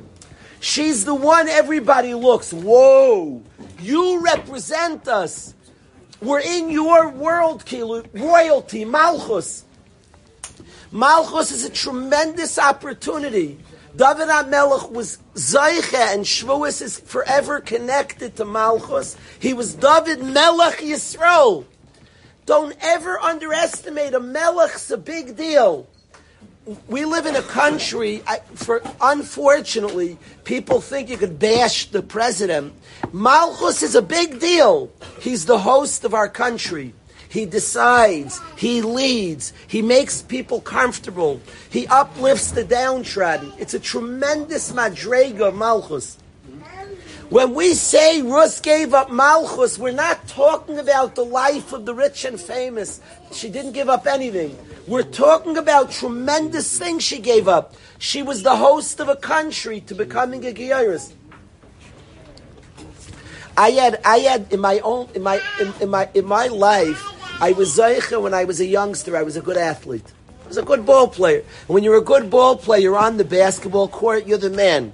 She's 0.58 1.04
the 1.04 1.14
one 1.14 1.48
everybody 1.48 2.14
looks. 2.14 2.52
Whoa, 2.52 3.42
you 3.80 4.20
represent 4.20 5.06
us. 5.06 5.54
We're 6.22 6.38
in 6.38 6.70
your 6.70 7.08
world, 7.08 7.64
Kilu. 7.66 8.06
Royalty, 8.14 8.84
Malchus. 8.84 9.64
Malchus 10.92 11.50
is 11.50 11.64
a 11.64 11.70
tremendous 11.70 12.60
opportunity. 12.60 13.58
David 13.96 14.28
HaMelech 14.28 14.92
was 14.92 15.18
Zayche, 15.34 16.14
and 16.14 16.24
Shavuos 16.24 16.80
is 16.80 17.00
forever 17.00 17.60
connected 17.60 18.36
to 18.36 18.44
Malchus. 18.44 19.16
He 19.40 19.52
was 19.52 19.74
David 19.74 20.22
Melech 20.22 20.78
Yisrael. 20.78 21.64
Don't 22.46 22.76
ever 22.80 23.18
underestimate 23.18 24.14
a 24.14 24.20
Melech's 24.20 24.92
a 24.92 24.98
big 24.98 25.36
deal 25.36 25.88
we 26.88 27.04
live 27.04 27.26
in 27.26 27.36
a 27.36 27.42
country, 27.42 28.22
I, 28.26 28.38
for 28.54 28.82
unfortunately, 29.00 30.18
people 30.44 30.80
think 30.80 31.08
you 31.08 31.16
could 31.16 31.38
bash 31.38 31.86
the 31.86 32.02
president. 32.02 32.72
Malchus 33.12 33.82
is 33.82 33.94
a 33.94 34.02
big 34.02 34.38
deal. 34.38 34.90
He's 35.20 35.46
the 35.46 35.58
host 35.58 36.04
of 36.04 36.14
our 36.14 36.28
country. 36.28 36.94
He 37.28 37.46
decides, 37.46 38.40
he 38.56 38.82
leads, 38.82 39.54
he 39.66 39.80
makes 39.80 40.20
people 40.20 40.60
comfortable, 40.60 41.40
he 41.70 41.86
uplifts 41.86 42.50
the 42.50 42.62
downtrodden. 42.62 43.54
It's 43.58 43.72
a 43.72 43.80
tremendous 43.80 44.70
madrega 44.70 45.54
Malchus. 45.54 46.18
When 47.32 47.54
we 47.54 47.72
say 47.72 48.20
Rus 48.20 48.60
gave 48.60 48.92
up 48.92 49.10
Malchus, 49.10 49.78
we're 49.78 49.90
not 49.90 50.28
talking 50.28 50.78
about 50.78 51.14
the 51.14 51.24
life 51.24 51.72
of 51.72 51.86
the 51.86 51.94
rich 51.94 52.26
and 52.26 52.38
famous. 52.38 53.00
She 53.32 53.48
didn't 53.48 53.72
give 53.72 53.88
up 53.88 54.06
anything. 54.06 54.54
We're 54.86 55.02
talking 55.02 55.56
about 55.56 55.90
tremendous 55.90 56.78
things 56.78 57.02
she 57.02 57.20
gave 57.20 57.48
up. 57.48 57.74
She 57.96 58.22
was 58.22 58.42
the 58.42 58.56
host 58.56 59.00
of 59.00 59.08
a 59.08 59.16
country 59.16 59.80
to 59.80 59.94
becoming 59.94 60.44
a 60.44 60.52
Gyaris. 60.52 61.14
I 63.56 63.70
had, 63.70 64.02
I 64.04 64.18
had 64.18 64.52
in 64.52 64.60
my 64.60 64.80
own, 64.80 65.08
in 65.14 65.22
my, 65.22 65.40
in, 65.58 65.72
in 65.80 65.88
my, 65.88 66.10
in 66.12 66.26
my 66.26 66.48
life, 66.48 67.02
I 67.40 67.52
was 67.52 67.74
Zeicha 67.78 68.20
when 68.20 68.34
I 68.34 68.44
was 68.44 68.60
a 68.60 68.66
youngster. 68.66 69.16
I 69.16 69.22
was 69.22 69.38
a 69.38 69.40
good 69.40 69.56
athlete. 69.56 70.12
I 70.44 70.48
was 70.48 70.58
a 70.58 70.62
good 70.62 70.84
ball 70.84 71.08
player. 71.08 71.38
And 71.38 71.68
when 71.68 71.82
you're 71.82 71.96
a 71.96 72.02
good 72.02 72.28
ball 72.28 72.56
player 72.56 72.94
on 72.94 73.16
the 73.16 73.24
basketball 73.24 73.88
court, 73.88 74.26
you're 74.26 74.36
the 74.36 74.50
man. 74.50 74.92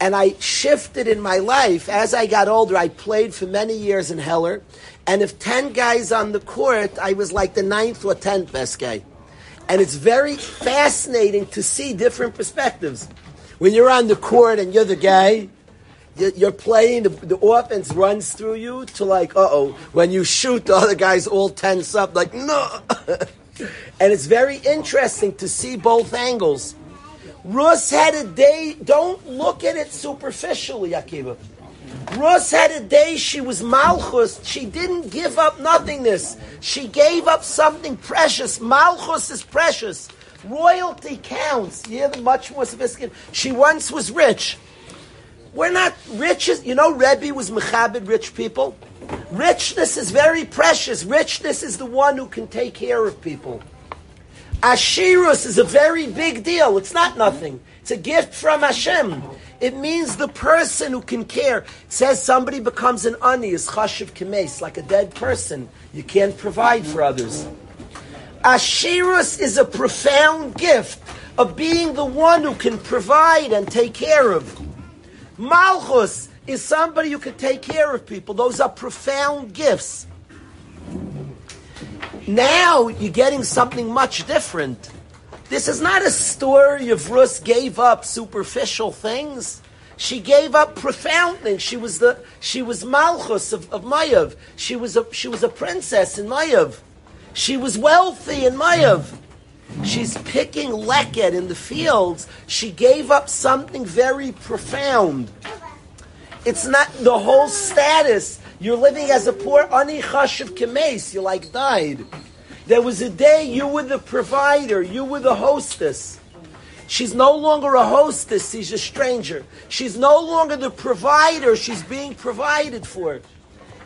And 0.00 0.14
I 0.14 0.34
shifted 0.38 1.08
in 1.08 1.20
my 1.20 1.38
life 1.38 1.88
as 1.88 2.14
I 2.14 2.26
got 2.26 2.46
older. 2.48 2.76
I 2.76 2.88
played 2.88 3.34
for 3.34 3.46
many 3.46 3.76
years 3.76 4.10
in 4.10 4.18
Heller. 4.18 4.62
And 5.06 5.22
if 5.22 5.38
10 5.38 5.72
guys 5.72 6.12
on 6.12 6.32
the 6.32 6.40
court, 6.40 6.98
I 6.98 7.14
was 7.14 7.32
like 7.32 7.54
the 7.54 7.62
ninth 7.62 8.04
or 8.04 8.14
10th 8.14 8.52
best 8.52 8.78
guy. 8.78 9.02
And 9.68 9.80
it's 9.80 9.94
very 9.94 10.36
fascinating 10.36 11.46
to 11.46 11.62
see 11.62 11.92
different 11.94 12.34
perspectives. 12.34 13.08
When 13.58 13.74
you're 13.74 13.90
on 13.90 14.06
the 14.06 14.16
court 14.16 14.58
and 14.58 14.72
you're 14.72 14.84
the 14.84 14.96
guy, 14.96 15.48
you're 16.16 16.52
playing, 16.52 17.04
the, 17.04 17.08
the 17.10 17.36
offense 17.36 17.92
runs 17.92 18.32
through 18.32 18.54
you 18.54 18.84
to 18.86 19.04
like, 19.04 19.36
uh 19.36 19.48
oh. 19.50 19.72
When 19.92 20.10
you 20.10 20.24
shoot, 20.24 20.66
the 20.66 20.76
other 20.76 20.94
guys 20.94 21.26
all 21.26 21.48
tense 21.48 21.94
up, 21.94 22.14
like, 22.14 22.34
no. 22.50 22.80
and 24.00 24.12
it's 24.12 24.26
very 24.26 24.56
interesting 24.58 25.34
to 25.36 25.48
see 25.48 25.76
both 25.76 26.14
angles. 26.14 26.74
Rus 27.44 27.90
had 27.90 28.14
a 28.14 28.24
day, 28.24 28.76
don't 28.84 29.26
look 29.28 29.64
at 29.64 29.76
it 29.76 29.92
superficially, 29.92 30.90
Akiva. 30.90 31.36
Rus 32.16 32.50
had 32.50 32.70
a 32.70 32.80
day 32.80 33.16
she 33.16 33.40
was 33.40 33.62
Malchus. 33.62 34.44
She 34.44 34.66
didn't 34.66 35.10
give 35.10 35.38
up 35.38 35.60
nothingness. 35.60 36.36
She 36.60 36.88
gave 36.88 37.26
up 37.26 37.44
something 37.44 37.96
precious. 37.96 38.60
Malchus 38.60 39.30
is 39.30 39.42
precious. 39.42 40.08
Royalty 40.44 41.18
counts. 41.22 41.86
Yeah, 41.88 42.12
much 42.20 42.50
more 42.50 42.64
sophisticated. 42.64 43.14
She 43.32 43.52
once 43.52 43.90
was 43.90 44.10
rich. 44.10 44.56
We're 45.52 45.72
not 45.72 45.94
rich. 46.12 46.48
You 46.64 46.74
know, 46.74 46.92
Rebbe 46.94 47.34
was 47.34 47.50
mechabed 47.50 48.08
rich 48.08 48.34
people. 48.34 48.76
Richness 49.30 49.96
is 49.96 50.10
very 50.10 50.44
precious. 50.44 51.04
Richness 51.04 51.62
is 51.62 51.78
the 51.78 51.86
one 51.86 52.16
who 52.16 52.26
can 52.26 52.46
take 52.48 52.74
care 52.74 53.06
of 53.06 53.20
people. 53.20 53.62
Ashirus 54.62 55.46
is 55.46 55.58
a 55.58 55.64
very 55.64 56.08
big 56.08 56.42
deal. 56.42 56.78
It's 56.78 56.92
not 56.92 57.16
nothing. 57.16 57.60
It's 57.80 57.92
a 57.92 57.96
gift 57.96 58.34
from 58.34 58.60
Hashem. 58.60 59.22
It 59.60 59.76
means 59.76 60.16
the 60.16 60.26
person 60.26 60.92
who 60.92 61.00
can 61.00 61.24
care. 61.24 61.58
It 61.58 61.66
says 61.88 62.20
somebody 62.20 62.58
becomes 62.58 63.06
an 63.06 63.14
ani, 63.22 63.50
is 63.50 63.68
chashiv 63.68 64.12
kemes, 64.14 64.60
like 64.60 64.76
a 64.76 64.82
dead 64.82 65.14
person. 65.14 65.68
You 65.94 66.02
can't 66.02 66.36
provide 66.36 66.84
for 66.84 67.02
others. 67.02 67.46
Ashirus 68.44 69.40
is 69.40 69.58
a 69.58 69.64
profound 69.64 70.56
gift 70.56 71.00
of 71.38 71.54
being 71.54 71.94
the 71.94 72.04
one 72.04 72.42
who 72.42 72.54
can 72.54 72.78
provide 72.78 73.52
and 73.52 73.70
take 73.70 73.94
care 73.94 74.32
of. 74.32 74.60
Malchus 75.38 76.30
is 76.48 76.64
somebody 76.64 77.10
who 77.10 77.18
can 77.18 77.34
take 77.34 77.62
care 77.62 77.94
of 77.94 78.04
people. 78.04 78.34
Those 78.34 78.58
are 78.58 78.68
profound 78.68 79.54
gifts. 79.54 80.08
Now 82.28 82.88
you're 82.88 83.10
getting 83.10 83.42
something 83.42 83.90
much 83.90 84.26
different. 84.26 84.90
This 85.48 85.66
is 85.66 85.80
not 85.80 86.02
a 86.02 86.10
story 86.10 86.90
of 86.90 87.10
Rus 87.10 87.40
gave 87.40 87.78
up 87.78 88.04
superficial 88.04 88.92
things. 88.92 89.62
She 89.96 90.20
gave 90.20 90.54
up 90.54 90.76
profound 90.76 91.38
things. 91.38 91.62
She 91.62 91.78
was 91.78 92.00
the 92.00 92.22
she 92.38 92.60
was 92.60 92.84
Malchus 92.84 93.54
of, 93.54 93.72
of 93.72 93.82
Mayav. 93.82 94.36
She 94.56 94.76
was 94.76 94.94
a 94.94 95.06
she 95.10 95.26
was 95.26 95.42
a 95.42 95.48
princess 95.48 96.18
in 96.18 96.26
Mayav. 96.26 96.80
She 97.32 97.56
was 97.56 97.78
wealthy 97.78 98.44
in 98.44 98.56
Mayav. 98.56 99.16
She's 99.82 100.18
picking 100.18 100.68
leket 100.68 101.32
in 101.32 101.48
the 101.48 101.54
fields. 101.54 102.28
She 102.46 102.70
gave 102.70 103.10
up 103.10 103.30
something 103.30 103.86
very 103.86 104.32
profound. 104.32 105.30
It's 106.44 106.66
not 106.66 106.92
the 107.00 107.18
whole 107.18 107.48
status. 107.48 108.38
You're 108.60 108.76
living 108.76 109.10
as 109.10 109.26
a 109.26 109.32
poor 109.32 109.68
ani 109.72 110.00
chashiv 110.02 110.50
kemes. 110.50 111.14
You 111.14 111.20
like 111.20 111.52
died. 111.52 112.04
There 112.66 112.82
was 112.82 113.00
a 113.00 113.08
day 113.08 113.44
you 113.44 113.66
were 113.66 113.84
the 113.84 113.98
provider, 113.98 114.82
you 114.82 115.04
were 115.04 115.20
the 115.20 115.34
hostess. 115.34 116.20
She's 116.86 117.14
no 117.14 117.36
longer 117.36 117.74
a 117.74 117.84
hostess, 117.84 118.50
she's 118.50 118.72
a 118.72 118.78
stranger. 118.78 119.44
She's 119.68 119.96
no 119.96 120.20
longer 120.20 120.56
the 120.56 120.70
provider, 120.70 121.54
she's 121.54 121.82
being 121.82 122.14
provided 122.14 122.86
for. 122.86 123.20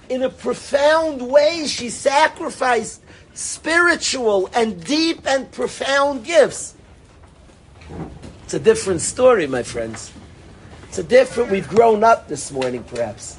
In 0.09 0.23
a 0.23 0.31
profound 0.31 1.23
way, 1.23 1.67
she 1.67 1.91
sacrificed 1.91 3.03
spiritual 3.35 4.51
and 4.55 4.83
deep 4.85 5.27
and 5.27 5.51
profound 5.53 6.25
gifts. 6.25 6.75
It's 8.45 8.55
a 8.55 8.61
different 8.61 9.01
story, 9.01 9.47
my 9.47 9.63
friends. 9.63 10.13
It's 10.89 10.99
a 10.99 11.03
different, 11.03 11.51
we've 11.51 11.69
grown 11.69 12.03
up 12.05 12.29
this 12.29 12.51
morning, 12.51 12.83
perhaps. 12.85 13.39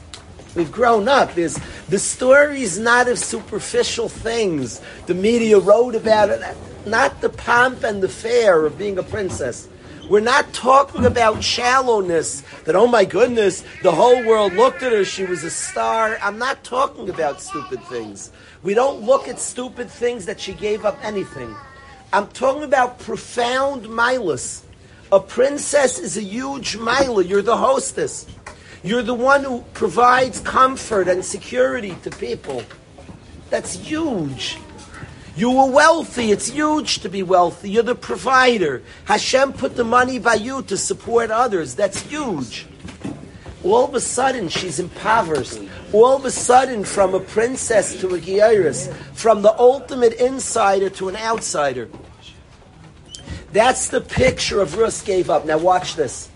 We've 0.56 0.72
grown 0.72 1.08
up. 1.08 1.34
There's, 1.34 1.60
the 1.90 2.00
story 2.00 2.62
is 2.62 2.78
not 2.78 3.08
of 3.08 3.18
superficial 3.18 4.10
things. 4.10 4.82
The 5.08 5.16
media 5.16 5.60
wrote 5.60 5.96
about 5.96 6.30
it. 6.30 6.42
Not 6.86 7.22
the 7.22 7.30
pomp 7.30 7.84
and 7.84 8.04
the 8.04 8.10
fare 8.10 8.66
of 8.66 8.78
being 8.78 8.98
a 8.98 9.04
princess. 9.04 9.68
We're 10.10 10.20
not 10.20 10.54
talking 10.54 11.06
about 11.06 11.42
shallowness, 11.42 12.42
that, 12.66 12.76
oh 12.76 12.88
my 12.88 13.06
goodness, 13.06 13.64
the 13.84 13.92
whole 13.92 14.26
world 14.26 14.54
looked 14.54 14.84
at 14.84 14.92
her, 14.92 15.06
she 15.06 15.24
was 15.24 15.46
a 15.46 15.50
star. 15.50 16.18
I'm 16.22 16.38
not 16.38 16.62
talking 16.66 17.10
about 17.10 17.42
stupid 17.42 17.82
things. 17.86 18.30
We 18.64 18.74
don't 18.74 19.04
look 19.04 19.30
at 19.30 19.40
stupid 19.40 19.90
things 19.90 20.26
that 20.26 20.42
she 20.42 20.54
gave 20.54 20.84
up 20.84 20.98
anything. 21.04 21.56
I'm 22.12 22.28
talking 22.28 22.64
about 22.64 23.00
profound 23.00 23.86
milas. 23.86 24.64
A 25.12 25.22
princess 25.22 26.00
is 26.00 26.18
a 26.18 26.24
huge 26.24 26.76
mila. 26.76 27.24
You're 27.24 27.42
the 27.42 27.58
hostess. 27.58 28.26
You're 28.84 29.02
the 29.02 29.14
one 29.14 29.46
who 29.46 29.64
provides 29.74 30.42
comfort 30.42 31.08
and 31.08 31.24
security 31.24 31.96
to 32.04 32.10
people. 32.10 32.64
That's 33.50 33.74
huge. 33.74 34.58
You 35.36 35.52
were 35.52 35.72
wealthy. 35.72 36.32
It's 36.32 36.50
huge 36.50 37.00
to 37.00 37.10
be 37.10 37.24
wealthy. 37.24 37.72
You're 37.72 37.84
the 37.84 37.96
provider. 37.96 38.84
Hashem 39.06 39.54
put 39.54 39.78
the 39.78 39.86
money 39.86 40.20
by 40.20 40.36
you 40.36 40.62
to 40.64 40.76
support 40.76 41.32
others. 41.32 41.76
That's 41.76 42.02
huge. 42.02 42.68
All 43.64 43.86
of 43.86 43.96
a 43.96 44.02
sudden, 44.02 44.50
she's 44.50 44.80
impoverished. 44.80 45.60
All 45.94 46.18
of 46.18 46.26
a 46.26 46.32
sudden, 46.32 46.84
from 46.84 47.16
a 47.16 47.22
princess 47.22 48.00
to 48.02 48.10
a 48.10 48.20
Geiris, 48.20 48.94
from 49.14 49.42
the 49.42 49.58
ultimate 49.58 50.14
insider 50.14 50.90
to 50.90 51.08
an 51.08 51.16
outsider. 51.16 51.90
That's 53.54 53.88
the 53.88 54.02
picture 54.02 54.60
of 54.60 54.78
Rus 54.78 55.02
gave 55.02 55.30
up. 55.30 55.46
Now 55.46 55.58
watch 55.58 55.96
this. 55.96 56.30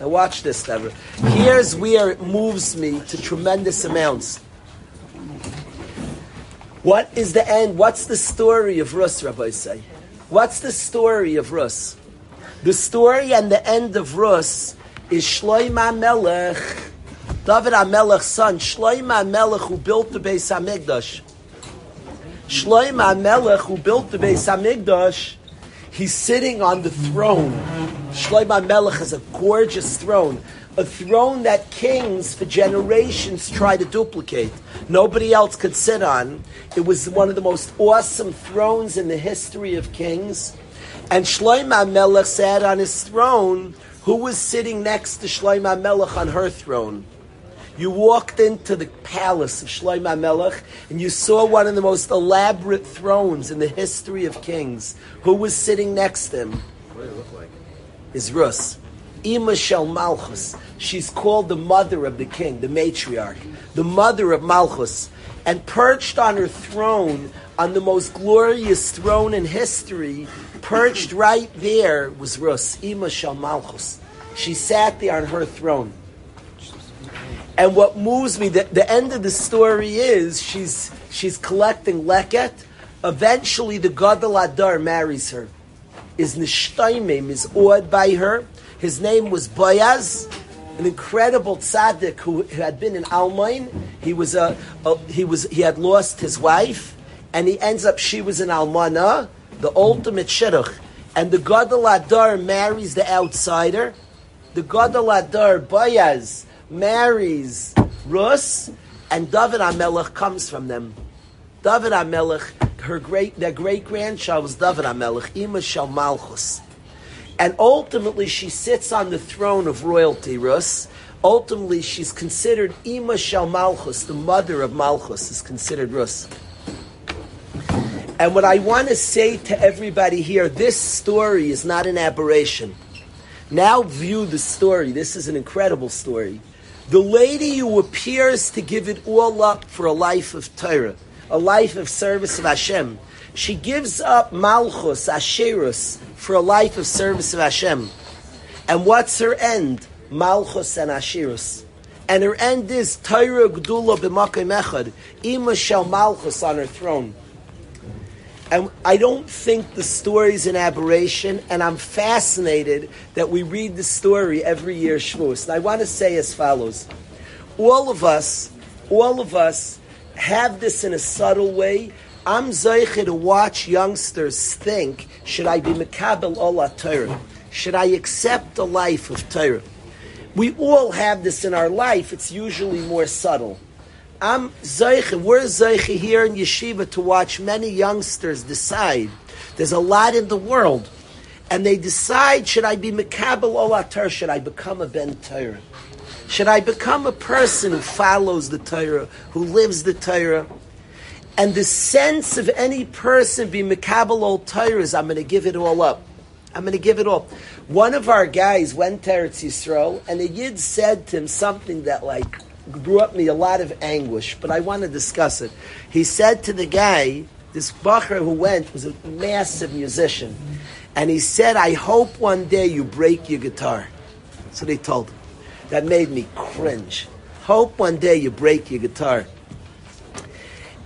Now 0.00 0.08
watch 0.08 0.42
this, 0.42 0.62
Deborah. 0.62 0.92
Here's 1.28 1.76
where 1.76 2.10
it 2.10 2.20
moves 2.20 2.76
me 2.76 3.00
to 3.08 3.20
tremendous 3.20 3.84
amounts. 3.84 4.38
What 6.82 7.10
is 7.16 7.32
the 7.32 7.48
end? 7.48 7.78
What's 7.78 8.06
the 8.06 8.16
story 8.16 8.78
of 8.78 8.94
Rus, 8.94 9.22
Rabbi 9.22 9.50
say? 9.50 9.82
What's 10.28 10.60
the 10.60 10.72
story 10.72 11.36
of 11.36 11.52
Rus? 11.52 11.96
The 12.62 12.72
story 12.72 13.32
and 13.32 13.50
the 13.52 13.66
end 13.66 13.96
of 13.96 14.16
Rus 14.16 14.76
is 15.10 15.24
Shloima 15.24 15.96
Melech, 15.96 16.56
David 17.44 17.72
HaMelech's 17.72 18.26
son, 18.26 18.58
Shloima 18.58 19.28
Melech, 19.28 19.60
who 19.62 19.76
built 19.76 20.12
the 20.12 20.18
Beis 20.18 20.50
HaMikdash. 20.50 21.20
Shloima 22.48 23.18
Melech, 23.20 23.60
who 23.60 23.76
built 23.76 24.10
the 24.10 24.18
Beis 24.18 24.48
HaMikdash, 24.48 25.36
he's 25.94 26.12
sitting 26.12 26.60
on 26.60 26.82
the 26.82 26.90
throne. 26.90 27.52
Shloima 28.10 28.66
Melech 28.66 28.98
has 28.98 29.12
a 29.12 29.20
gorgeous 29.32 29.96
throne 29.96 30.42
a 30.76 30.84
throne 30.84 31.44
that 31.44 31.70
kings 31.70 32.34
for 32.34 32.44
generations 32.46 33.48
try 33.48 33.76
to 33.76 33.84
duplicate. 33.84 34.52
Nobody 34.88 35.32
else 35.32 35.54
could 35.54 35.76
sit 35.76 36.02
on. 36.02 36.42
It 36.76 36.84
was 36.84 37.08
one 37.08 37.28
of 37.28 37.36
the 37.36 37.40
most 37.40 37.72
awesome 37.78 38.32
thrones 38.32 38.96
in 38.96 39.06
the 39.06 39.16
history 39.16 39.76
of 39.76 39.92
kings. 39.92 40.56
And 41.10 41.24
Shloimeh 41.24 41.90
Melech 41.92 42.26
sat 42.26 42.64
on 42.64 42.78
his 42.78 43.04
throne. 43.04 43.74
Who 44.02 44.16
was 44.16 44.36
sitting 44.36 44.82
next 44.82 45.18
to 45.18 45.26
Shloimeh 45.26 45.80
Melech 45.80 46.16
on 46.16 46.28
her 46.28 46.50
throne? 46.50 47.04
You 47.76 47.90
walked 47.90 48.38
into 48.38 48.76
the 48.76 48.86
palace 48.86 49.60
of 49.60 49.68
Shloimeh 49.68 50.18
Melech 50.18 50.62
and 50.90 51.00
you 51.00 51.10
saw 51.10 51.44
one 51.44 51.66
of 51.66 51.74
the 51.74 51.80
most 51.80 52.08
elaborate 52.10 52.86
thrones 52.86 53.50
in 53.50 53.58
the 53.58 53.66
history 53.66 54.26
of 54.26 54.40
kings. 54.42 54.94
Who 55.22 55.34
was 55.34 55.56
sitting 55.56 55.92
next 55.92 56.28
to 56.28 56.42
him? 56.42 56.52
What 56.92 57.02
did 57.02 57.12
it 57.12 57.16
look 57.16 57.32
like? 57.32 57.50
Is 58.12 58.32
Rus. 58.32 58.78
Ima 59.24 59.56
Shel 59.56 59.86
Malchus. 59.86 60.54
She's 60.78 61.10
called 61.10 61.48
the 61.48 61.56
mother 61.56 62.06
of 62.06 62.16
the 62.16 62.26
king, 62.26 62.60
the 62.60 62.68
matriarch, 62.68 63.38
the 63.74 63.82
mother 63.82 64.32
of 64.32 64.42
Malchus. 64.42 65.10
And 65.44 65.66
perched 65.66 66.18
on 66.18 66.36
her 66.36 66.48
throne, 66.48 67.32
on 67.58 67.74
the 67.74 67.80
most 67.80 68.14
glorious 68.14 68.92
throne 68.92 69.34
in 69.34 69.44
history, 69.44 70.28
perched 70.62 71.12
right 71.12 71.50
there 71.56 72.10
was 72.10 72.38
Rus, 72.38 72.80
Ima 72.82 73.10
Shel 73.10 73.34
Malchus. 73.34 74.00
She 74.36 74.54
sat 74.54 75.00
there 75.00 75.16
on 75.16 75.26
her 75.26 75.44
throne. 75.44 75.92
And 77.56 77.76
what 77.76 77.96
moves 77.96 78.38
me, 78.40 78.48
the, 78.48 78.64
the 78.64 78.90
end 78.90 79.12
of 79.12 79.22
the 79.22 79.30
story 79.30 79.96
is 79.96 80.42
she's 80.42 80.90
she's 81.10 81.38
collecting 81.38 82.02
leket. 82.02 82.52
Eventually, 83.04 83.78
the 83.78 83.90
Gadol 83.90 84.32
HaDor 84.32 84.82
marries 84.82 85.30
her. 85.30 85.48
Is 86.18 86.36
nishtaimim, 86.36 87.28
is 87.28 87.48
awed 87.54 87.90
by 87.90 88.14
her. 88.14 88.44
His 88.78 89.00
name 89.00 89.30
was 89.30 89.46
Boaz, 89.46 90.28
an 90.78 90.86
incredible 90.86 91.56
tzaddik 91.58 92.20
who 92.20 92.42
had 92.42 92.80
been 92.80 92.96
in 92.96 93.04
Almain. 93.04 93.72
He 94.00 94.12
was 94.12 94.34
a, 94.34 94.56
a, 94.84 94.98
he 95.06 95.24
was 95.24 95.44
he 95.44 95.62
had 95.62 95.78
lost 95.78 96.20
his 96.20 96.38
wife, 96.38 96.96
and 97.32 97.46
he 97.46 97.60
ends 97.60 97.84
up 97.84 97.98
she 97.98 98.20
was 98.20 98.40
an 98.40 98.48
almana, 98.48 99.28
the 99.60 99.72
ultimate 99.76 100.26
shidduch. 100.26 100.74
And 101.14 101.30
the 101.30 101.38
Gadol 101.38 101.84
HaDor 101.84 102.42
marries 102.42 102.96
the 102.96 103.08
outsider. 103.08 103.94
The 104.54 104.62
Gadol 104.62 105.06
HaDor 105.06 105.68
Boaz 105.68 106.46
marries 106.74 107.74
Rus, 108.06 108.70
and 109.10 109.30
David 109.30 109.60
HaMelech 109.60 110.14
comes 110.14 110.50
from 110.50 110.68
them. 110.68 110.94
David 111.62 111.92
HaMelech, 111.92 112.80
her 112.80 112.98
great 112.98 113.38
their 113.38 113.52
great 113.52 113.84
grandchild 113.84 114.42
was 114.42 114.56
David 114.56 114.84
HaMelech, 114.84 115.34
Ima 115.34 115.60
Shel 115.60 115.86
Malchus. 115.86 116.60
And 117.38 117.56
ultimately, 117.58 118.26
she 118.26 118.48
sits 118.48 118.92
on 118.92 119.10
the 119.10 119.18
throne 119.18 119.66
of 119.66 119.84
royalty, 119.84 120.38
Rus. 120.38 120.88
Ultimately, 121.24 121.80
she's 121.80 122.12
considered 122.12 122.74
Ima 122.84 123.16
Shel 123.16 123.48
Malchus, 123.48 124.04
the 124.04 124.14
mother 124.14 124.62
of 124.62 124.74
Malchus, 124.74 125.30
is 125.30 125.42
considered 125.42 125.90
Rus. 125.90 126.28
And 128.18 128.34
what 128.34 128.44
I 128.44 128.58
want 128.58 128.88
to 128.88 128.96
say 128.96 129.38
to 129.38 129.58
everybody 129.58 130.22
here, 130.22 130.48
this 130.48 130.76
story 130.76 131.50
is 131.50 131.64
not 131.64 131.86
an 131.86 131.98
aberration. 131.98 132.74
Now 133.50 133.82
view 133.82 134.26
the 134.26 134.38
story. 134.38 134.92
This 134.92 135.16
is 135.16 135.26
an 135.26 135.34
incredible 135.34 135.88
story. 135.88 136.40
The 136.90 136.98
lady 136.98 137.56
who 137.56 137.78
appears 137.78 138.50
to 138.50 138.60
give 138.60 138.88
it 138.90 139.06
all 139.06 139.42
up 139.42 139.64
for 139.64 139.86
a 139.86 139.92
life 139.92 140.34
of 140.34 140.54
Torah, 140.54 140.96
a 141.30 141.38
life 141.38 141.76
of 141.76 141.88
service 141.88 142.38
of 142.38 142.44
Hashem, 142.44 142.98
she 143.32 143.54
gives 143.54 144.02
up 144.02 144.32
Malchus, 144.32 145.08
Ashirus, 145.08 145.96
for 146.14 146.34
a 146.34 146.40
life 146.40 146.76
of 146.76 146.86
service 146.86 147.32
of 147.32 147.40
Hashem. 147.40 147.88
And 148.68 148.84
what's 148.84 149.18
her 149.18 149.34
end? 149.34 149.86
Malchus 150.10 150.76
and 150.76 150.90
Ashirus. 150.90 151.64
And 152.06 152.22
her 152.22 152.34
end 152.36 152.70
is 152.70 152.96
Torah 152.96 153.48
Gdula 153.48 153.96
b'makim 153.96 154.62
echad, 154.62 154.92
Ima 155.22 155.56
Shel 155.56 155.86
Malchus 155.86 156.42
on 156.42 156.56
her 156.56 156.66
throne. 156.66 157.14
And 158.54 158.70
I 158.84 158.98
don't 158.98 159.28
think 159.28 159.74
the 159.74 159.82
story 159.82 160.32
is 160.32 160.46
an 160.46 160.54
aberration, 160.54 161.42
and 161.50 161.60
I'm 161.60 161.76
fascinated 161.76 162.88
that 163.14 163.28
we 163.28 163.42
read 163.42 163.74
the 163.74 163.82
story 163.82 164.44
every 164.44 164.76
year, 164.76 164.98
Shavuos. 164.98 165.48
And 165.48 165.54
I 165.54 165.58
want 165.58 165.80
to 165.80 165.88
say 165.88 166.14
as 166.18 166.32
follows: 166.32 166.86
All 167.58 167.90
of 167.90 168.04
us, 168.04 168.52
all 168.90 169.20
of 169.20 169.34
us, 169.34 169.80
have 170.14 170.60
this 170.60 170.84
in 170.84 170.94
a 170.94 171.00
subtle 171.00 171.50
way. 171.50 171.92
I'm 172.24 172.50
zeiche 172.50 173.04
to 173.04 173.12
watch 173.12 173.66
youngsters 173.66 174.54
think: 174.54 175.08
Should 175.24 175.48
I 175.48 175.58
be 175.58 175.72
mekabel 175.72 176.36
ola 176.36 176.68
Torah? 176.76 177.18
Should 177.50 177.74
I 177.74 177.86
accept 177.86 178.54
the 178.54 178.66
life 178.66 179.10
of 179.10 179.28
Torah? 179.30 179.62
We 180.36 180.54
all 180.58 180.92
have 180.92 181.24
this 181.24 181.44
in 181.44 181.54
our 181.54 181.68
life. 181.68 182.12
It's 182.12 182.30
usually 182.30 182.82
more 182.82 183.08
subtle. 183.08 183.58
I'm 184.24 184.48
Zeiche, 184.62 185.20
we're 185.20 185.42
Zeiche 185.42 185.98
here 185.98 186.24
in 186.24 186.32
Yeshiva 186.32 186.88
to 186.92 187.02
watch 187.02 187.40
many 187.40 187.68
youngsters 187.68 188.42
decide. 188.42 189.10
There's 189.56 189.72
a 189.72 189.78
lot 189.78 190.14
in 190.14 190.28
the 190.28 190.36
world. 190.38 190.88
And 191.50 191.66
they 191.66 191.76
decide, 191.76 192.48
should 192.48 192.64
I 192.64 192.76
be 192.76 192.90
Mekabel 192.90 193.52
Olatar? 193.52 194.08
Should 194.10 194.30
I 194.30 194.38
become 194.38 194.80
a 194.80 194.86
Ben 194.86 195.16
Torah? 195.16 195.58
Should 196.26 196.48
I 196.48 196.60
become 196.60 197.04
a 197.06 197.12
person 197.12 197.72
who 197.72 197.80
follows 197.80 198.48
the 198.48 198.56
Torah, 198.56 199.08
who 199.32 199.44
lives 199.44 199.82
the 199.82 199.92
Torah? 199.92 200.46
And 201.36 201.54
the 201.54 201.62
sense 201.62 202.38
of 202.38 202.48
any 202.56 202.86
person 202.86 203.50
being 203.50 203.68
Mekabel 203.68 204.22
Ol 204.22 204.38
Torah 204.38 204.80
is, 204.80 204.94
I'm 204.94 205.04
going 205.04 205.16
to 205.16 205.22
give 205.22 205.46
it 205.46 205.54
all 205.54 205.82
up. 205.82 206.00
I'm 206.54 206.62
going 206.62 206.72
to 206.72 206.78
give 206.78 206.98
it 206.98 207.06
all. 207.06 207.28
One 207.68 207.92
of 207.92 208.08
our 208.08 208.26
guys 208.26 208.72
went 208.72 209.02
to 209.02 209.10
Eretz 209.10 209.44
Yisrael, 209.44 210.00
and 210.08 210.18
a 210.22 210.26
Yid 210.26 210.58
said 210.58 211.08
to 211.08 211.18
him 211.18 211.28
something 211.28 211.82
that, 211.82 212.02
like, 212.06 212.38
brought 212.66 213.14
me 213.14 213.26
a 213.26 213.34
lot 213.34 213.60
of 213.60 213.72
anguish, 213.82 214.36
but 214.40 214.50
I 214.50 214.60
want 214.60 214.82
to 214.82 214.88
discuss 214.88 215.40
it. 215.40 215.52
He 215.90 216.04
said 216.04 216.42
to 216.44 216.52
the 216.52 216.66
guy, 216.66 217.24
this 217.52 217.70
bacher 217.70 218.18
who 218.18 218.30
went 218.32 218.72
was 218.72 218.84
a 218.84 218.94
massive 219.06 219.72
musician, 219.72 220.34
and 220.96 221.10
he 221.10 221.18
said, 221.20 221.56
I 221.56 221.74
hope 221.74 222.18
one 222.18 222.46
day 222.46 222.66
you 222.66 222.84
break 222.84 223.28
your 223.28 223.40
guitar. 223.40 223.88
So 224.52 224.66
they 224.66 224.76
told 224.76 225.10
him. 225.10 225.18
That 225.70 225.84
made 225.84 226.10
me 226.10 226.26
cringe. 226.34 227.08
Hope 227.42 227.78
one 227.78 227.96
day 227.96 228.16
you 228.16 228.30
break 228.30 228.70
your 228.70 228.80
guitar. 228.80 229.26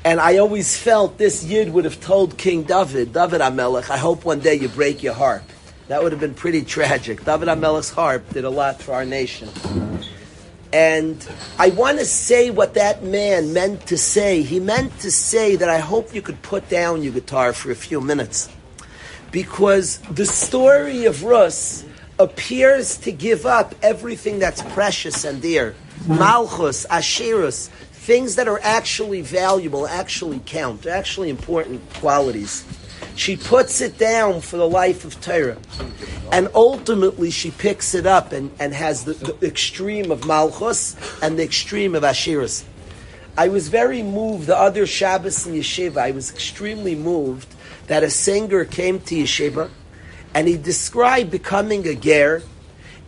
And 0.04 0.20
I 0.20 0.38
always 0.38 0.76
felt 0.76 1.18
this 1.18 1.44
Yid 1.44 1.72
would 1.72 1.84
have 1.84 2.00
told 2.00 2.38
King 2.38 2.62
David, 2.62 3.12
David 3.12 3.40
HaMelech, 3.40 3.90
I 3.90 3.98
hope 3.98 4.24
one 4.24 4.40
day 4.40 4.54
you 4.54 4.68
break 4.68 5.02
your 5.02 5.14
harp. 5.14 5.42
That 5.88 6.02
would 6.02 6.12
have 6.12 6.20
been 6.20 6.34
pretty 6.34 6.62
tragic. 6.62 7.24
David 7.24 7.48
HaMelech's 7.48 7.90
harp 7.90 8.28
did 8.30 8.44
a 8.44 8.50
lot 8.50 8.80
for 8.80 8.94
our 8.94 9.04
nation. 9.04 9.48
And 10.72 11.26
I 11.58 11.70
want 11.70 11.98
to 11.98 12.04
say 12.04 12.50
what 12.50 12.74
that 12.74 13.02
man 13.02 13.52
meant 13.52 13.86
to 13.86 13.96
say. 13.96 14.42
He 14.42 14.60
meant 14.60 14.98
to 15.00 15.10
say 15.10 15.56
that 15.56 15.68
I 15.68 15.78
hope 15.78 16.14
you 16.14 16.22
could 16.22 16.42
put 16.42 16.68
down 16.68 17.02
your 17.02 17.12
guitar 17.12 17.52
for 17.52 17.70
a 17.70 17.74
few 17.74 18.00
minutes. 18.00 18.50
Because 19.30 19.98
the 20.10 20.26
story 20.26 21.04
of 21.04 21.22
Rus, 21.22 21.84
appears 22.18 22.96
to 22.98 23.12
give 23.12 23.46
up 23.46 23.74
everything 23.82 24.38
that's 24.38 24.62
precious 24.74 25.24
and 25.24 25.40
dear. 25.40 25.74
Malchus, 26.06 26.86
Ashirus, 26.86 27.68
things 27.68 28.36
that 28.36 28.48
are 28.48 28.60
actually 28.62 29.20
valuable, 29.20 29.86
actually 29.86 30.40
count, 30.44 30.86
actually 30.86 31.30
important 31.30 31.80
qualities. 31.94 32.64
She 33.18 33.36
puts 33.36 33.80
it 33.80 33.98
down 33.98 34.42
for 34.42 34.58
the 34.58 34.68
life 34.68 35.04
of 35.04 35.20
Torah. 35.20 35.58
And 36.30 36.48
ultimately, 36.54 37.32
she 37.32 37.50
picks 37.50 37.92
it 37.92 38.06
up 38.06 38.30
and, 38.30 38.52
and 38.60 38.72
has 38.72 39.04
the, 39.04 39.14
the 39.14 39.44
extreme 39.44 40.12
of 40.12 40.24
Malchus 40.24 40.94
and 41.20 41.36
the 41.36 41.42
extreme 41.42 41.96
of 41.96 42.04
Ashirus. 42.04 42.62
I 43.36 43.48
was 43.48 43.70
very 43.70 44.04
moved 44.04 44.46
the 44.46 44.56
other 44.56 44.86
Shabbos 44.86 45.48
in 45.48 45.54
Yeshiva. 45.54 45.96
I 45.96 46.12
was 46.12 46.30
extremely 46.30 46.94
moved 46.94 47.52
that 47.88 48.04
a 48.04 48.10
singer 48.10 48.64
came 48.64 49.00
to 49.00 49.16
Yeshiva 49.16 49.68
and 50.32 50.46
he 50.46 50.56
described 50.56 51.32
becoming 51.32 51.88
a 51.88 51.96
ger 51.96 52.44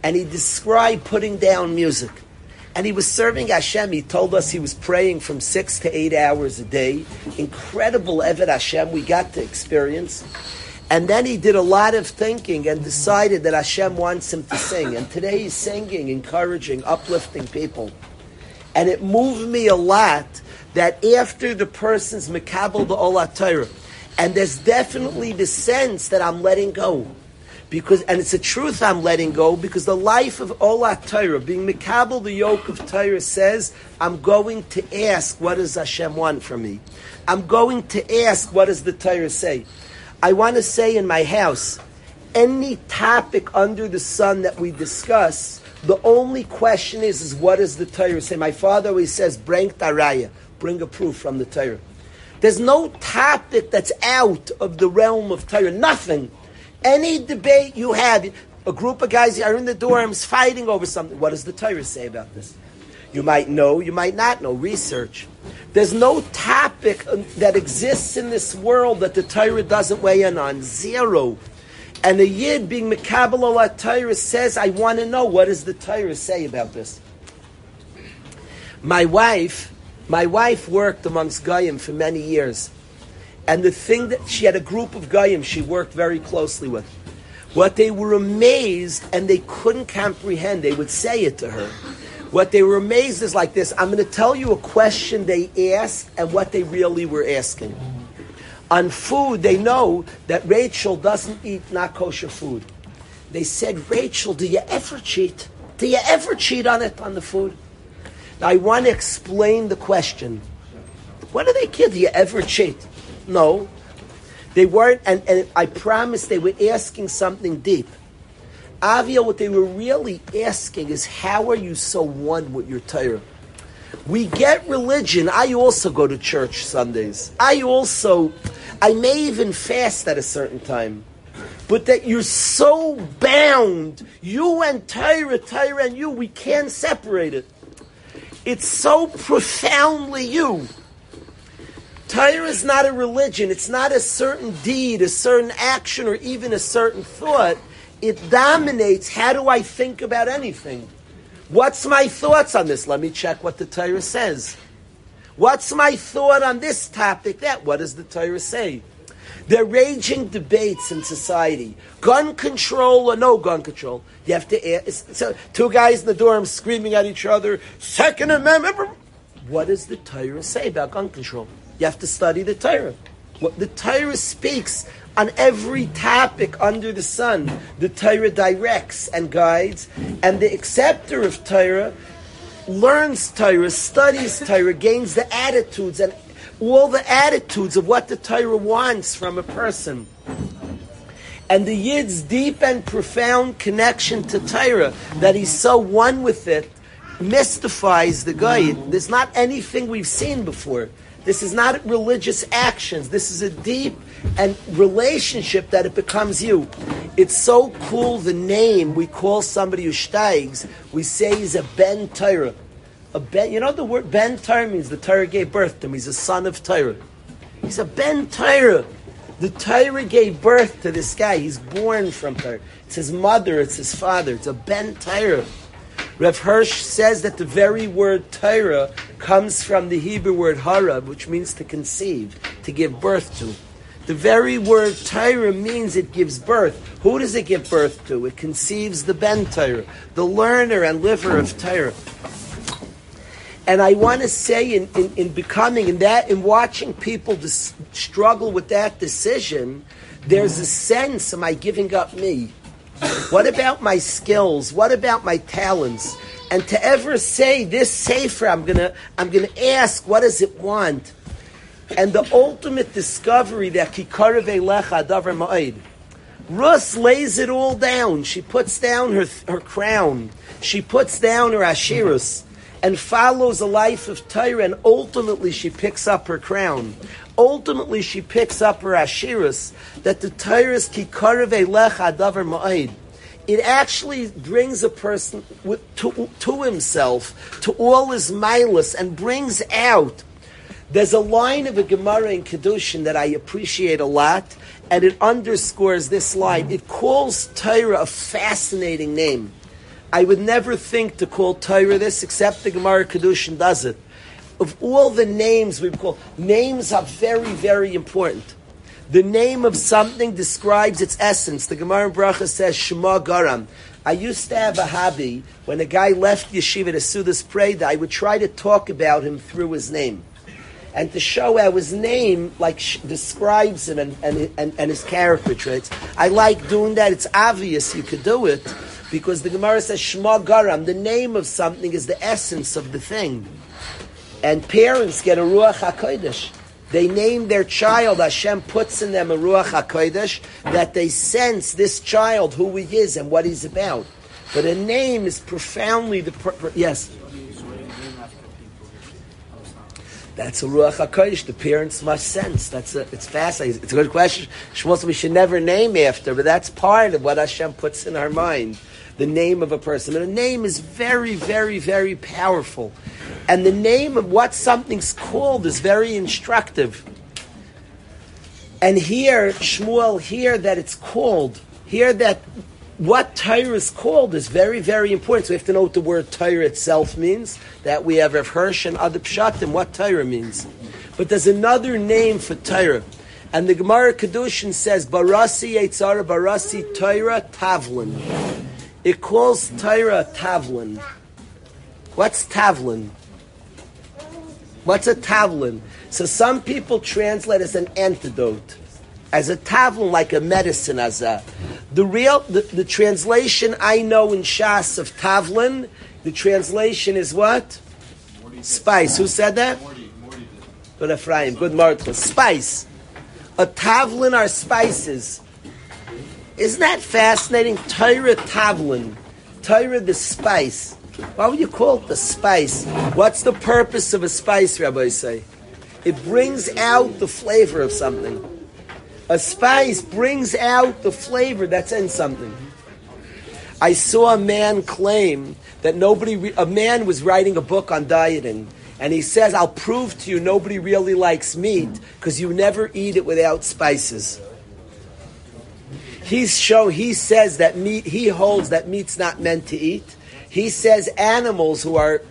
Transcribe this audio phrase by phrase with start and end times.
[0.02, 2.10] and he described putting down music.
[2.74, 3.92] And he was serving Hashem.
[3.92, 7.04] He told us he was praying from six to eight hours a day.
[7.36, 10.24] Incredible Eved Hashem we got to experience.
[10.90, 14.56] And then he did a lot of thinking and decided that Hashem wants him to
[14.56, 14.96] sing.
[14.96, 17.92] And today he's singing, encouraging, uplifting people.
[18.74, 20.26] And it moved me a lot
[20.74, 23.68] that after the person's Mekabel the Olat Torah,
[24.18, 27.06] and there's definitely the sense that I'm letting go.
[27.70, 31.66] Because, and it's a truth I'm letting go because the life of Olat Torah, being
[31.66, 36.62] Mikabel, the yoke of Torah, says, I'm going to ask, what does Hashem want from
[36.62, 36.80] me?
[37.28, 39.66] I'm going to ask, what does the Torah say?
[40.20, 41.78] I want to say in my house,
[42.34, 47.76] any topic under the sun that we discuss, the only question is, is what does
[47.76, 48.34] the Torah say?
[48.34, 51.78] My father always says, bring taraya, bring a proof from the Torah.
[52.40, 56.30] There's no topic that's out of the realm of Torah, nothing.
[56.82, 58.32] Any debate you have,
[58.66, 61.18] a group of guys are in the dorms fighting over something.
[61.20, 62.54] What does the Torah say about this?
[63.12, 64.52] You might know, you might not know.
[64.52, 65.26] Research.
[65.72, 70.38] There's no topic um, that exists in this world that the Torah doesn't weigh in
[70.38, 70.62] on.
[70.62, 71.36] Zero.
[72.02, 75.74] And the Yid being Mekabel Allah Torah says, I want to know what does the
[75.74, 77.00] Torah say about this.
[78.82, 79.72] My wife,
[80.08, 82.70] my wife worked amongst Goyim for many years.
[83.50, 86.88] And the thing that she had a group of Goyim she worked very closely with.
[87.52, 91.66] What they were amazed and they couldn't comprehend, they would say it to her.
[92.30, 95.50] What they were amazed is like this I'm going to tell you a question they
[95.74, 97.74] asked and what they really were asking.
[98.70, 102.64] On food, they know that Rachel doesn't eat not kosher food.
[103.32, 105.48] They said, Rachel, do you ever cheat?
[105.76, 107.56] Do you ever cheat on it, on the food?
[108.40, 110.40] Now, I want to explain the question.
[111.32, 111.88] What do they care?
[111.88, 112.86] Do you ever cheat?
[113.26, 113.68] No.
[114.54, 117.88] They weren't, and, and I promise they were asking something deep.
[118.82, 123.20] Avia, what they were really asking is, how are you so one with your Torah?
[124.06, 125.28] We get religion.
[125.28, 127.32] I also go to church Sundays.
[127.38, 128.32] I also,
[128.80, 131.04] I may even fast at a certain time.
[131.68, 137.46] But that you're so bound, you and Torah, Torah and you, we can't separate it.
[138.44, 140.66] It's so profoundly you.
[142.10, 143.52] Torah is not a religion.
[143.52, 147.56] It's not a certain deed, a certain action, or even a certain thought.
[148.02, 150.88] It dominates how do I think about anything.
[151.50, 152.88] What's my thoughts on this?
[152.88, 154.56] Let me check what the Torah says.
[155.36, 157.38] What's my thought on this topic?
[157.40, 158.82] That what does the Torah say?
[159.46, 164.02] There are raging debates in society: gun control or no gun control.
[164.26, 165.14] You have to ask.
[165.14, 167.60] So two guys in the dorm screaming at each other.
[167.78, 168.90] Second Amendment.
[169.46, 171.46] What does the Torah say about gun control?
[171.80, 172.94] You have to study the Torah.
[173.40, 177.50] What the Torah speaks on every topic under the sun.
[177.78, 179.88] The Torah directs and guides,
[180.22, 181.94] and the acceptor of Torah
[182.68, 186.12] learns Torah, studies Torah, gains the attitudes and
[186.60, 190.06] all the attitudes of what the Torah wants from a person.
[191.48, 196.70] And the Yid's deep and profound connection to Torah, that he's so one with it,
[197.20, 198.72] mystifies the guy.
[198.72, 200.90] There's not anything we've seen before.
[201.24, 203.10] This is not religious actions.
[203.10, 203.98] This is a deep
[204.38, 206.68] and relationship that it becomes you.
[207.16, 212.08] It's so cool the name we call somebody who steigs, we say he's a Ben
[212.08, 212.54] Torah.
[213.12, 215.94] A ben, you know the word Ben Torah means the Torah gave birth to him.
[215.94, 216.96] He's a son of Torah.
[217.62, 218.84] He's a Ben Torah.
[219.40, 221.38] The Torah gave birth to this guy.
[221.38, 222.60] He's born from Torah.
[222.86, 224.34] It's his mother, it's his father.
[224.34, 225.44] It's a Ben Torah.
[226.20, 231.28] Rev Hirsch says that the very word Torah comes from the Hebrew word harah, which
[231.28, 233.54] means to conceive, to give birth to.
[234.06, 236.76] The very word Torah means it gives birth.
[237.02, 238.26] Who does it give birth to?
[238.26, 241.94] It conceives the Ben Torah, the learner and liver of Torah.
[243.66, 247.72] And I want to say, in, in, in, becoming, in that, in watching people dis-
[247.92, 249.86] struggle with that decision,
[250.26, 252.52] there's a sense: Am I giving up me?
[253.30, 254.72] What about my skills?
[254.72, 256.16] What about my talents?
[256.50, 261.12] And to ever say this safer, I'm gonna, I'm gonna ask, what does it want?
[261.96, 265.74] And the ultimate discovery that kikareve lecha davar ma'id.
[266.48, 268.24] Rus lays it all down.
[268.24, 270.30] She puts down her, her crown.
[270.60, 272.42] She puts down her ashirus
[272.82, 276.94] and follows a life of Torah, and ultimately she picks up her crown.
[277.38, 279.72] Ultimately, she picks up her ashirus
[280.02, 280.28] that the
[280.70, 282.90] is kikarve lech adavar ma'id.
[283.46, 289.62] It actually brings a person with, to, to himself, to all his milas, and brings
[289.72, 290.22] out.
[290.90, 294.56] There's a line of a Gemara in Kedushin that I appreciate a lot,
[294.90, 296.70] and it underscores this line.
[296.70, 299.52] It calls Torah a fascinating name.
[300.12, 303.96] I would never think to call Torah this, except the Gemara Kedushin does it.
[304.60, 308.54] Of all the names we call, names are very, very important.
[309.10, 311.66] The name of something describes its essence.
[311.66, 313.66] The Gemara in Bracha says, Shema Garam.
[314.04, 317.96] I used to have a hobby, when a guy left yeshiva to Sudas Preda, I
[317.96, 320.22] would try to talk about him through his name.
[320.94, 325.54] And to show how his name like describes him and, and, and, and his character
[325.54, 325.90] traits.
[326.18, 327.12] I like doing that.
[327.12, 328.74] It's obvious you could do it
[329.10, 333.00] because the Gemara says Shema Garam, the name of something is the essence of the
[333.00, 333.46] thing.
[334.42, 336.52] And parents get a Ruach HaKodesh.
[336.90, 342.00] They name their child, Hashem puts in them a Ruach HaKodesh, that they sense this
[342.00, 344.06] child, who he is and what he's about.
[344.52, 346.32] But a name is profoundly the...
[346.32, 347.10] Per- yes?
[350.34, 351.44] That's a Ruach HaKodesh.
[351.44, 352.70] The parents must sense.
[352.70, 353.82] That's a, it's fascinating.
[353.82, 354.50] It's a good question.
[355.04, 358.78] We should never name after, but that's part of what Hashem puts in our mind.
[359.20, 360.16] The name of a person.
[360.16, 362.90] And a name is very, very, very powerful.
[363.46, 367.04] And the name of what something's called is very instructive.
[368.80, 372.38] And here, Shmuel, here that it's called, here that
[372.96, 375.48] what Torah is called is very, very important.
[375.48, 377.58] So we have to know what the word Torah itself means.
[377.82, 380.66] That we have Rav Hirsch and other pshatim, what Torah means.
[381.18, 383.02] But there's another name for Torah.
[383.52, 388.58] And the Gemara Kedushin says, Barasi Yetzer Hara, Barasi Torah Tavlin.
[389.04, 391.00] It calls Torah Tavlin.
[392.14, 393.10] What's Tavlin?
[394.84, 395.80] What's a Tavlin?
[396.10, 398.76] So some people translate as an antidote
[399.32, 401.42] as a tavlin, like a medicine, as a
[401.92, 405.88] the real the, the translation I know in Shas of tavlin.
[406.22, 407.80] The translation is what?
[408.62, 409.16] Spice.
[409.16, 409.78] Who said that?
[410.98, 411.54] Good Ephraim.
[411.54, 412.12] Good Martha.
[412.12, 412.86] Spice.
[413.58, 415.40] A tavlin are spices.
[416.60, 417.78] Isn't that fascinating?
[417.88, 419.16] Torah tavlin.
[419.62, 420.92] Torah the spice.
[421.34, 422.84] Why would you call it the spice?
[423.14, 425.42] What's the purpose of a spice, Rabbi say?
[426.04, 428.68] It brings out the flavor of something.
[429.30, 432.54] A spice brings out the flavor that's in something.
[433.80, 438.06] I saw a man claim that nobody, re- a man was writing a book on
[438.06, 441.88] dieting, and he says, I'll prove to you nobody really likes meat
[442.18, 444.38] because you never eat it without spices.
[446.30, 450.14] He's show, he says that meat, he holds that meat's not meant to eat.
[450.48, 452.22] He says animals who are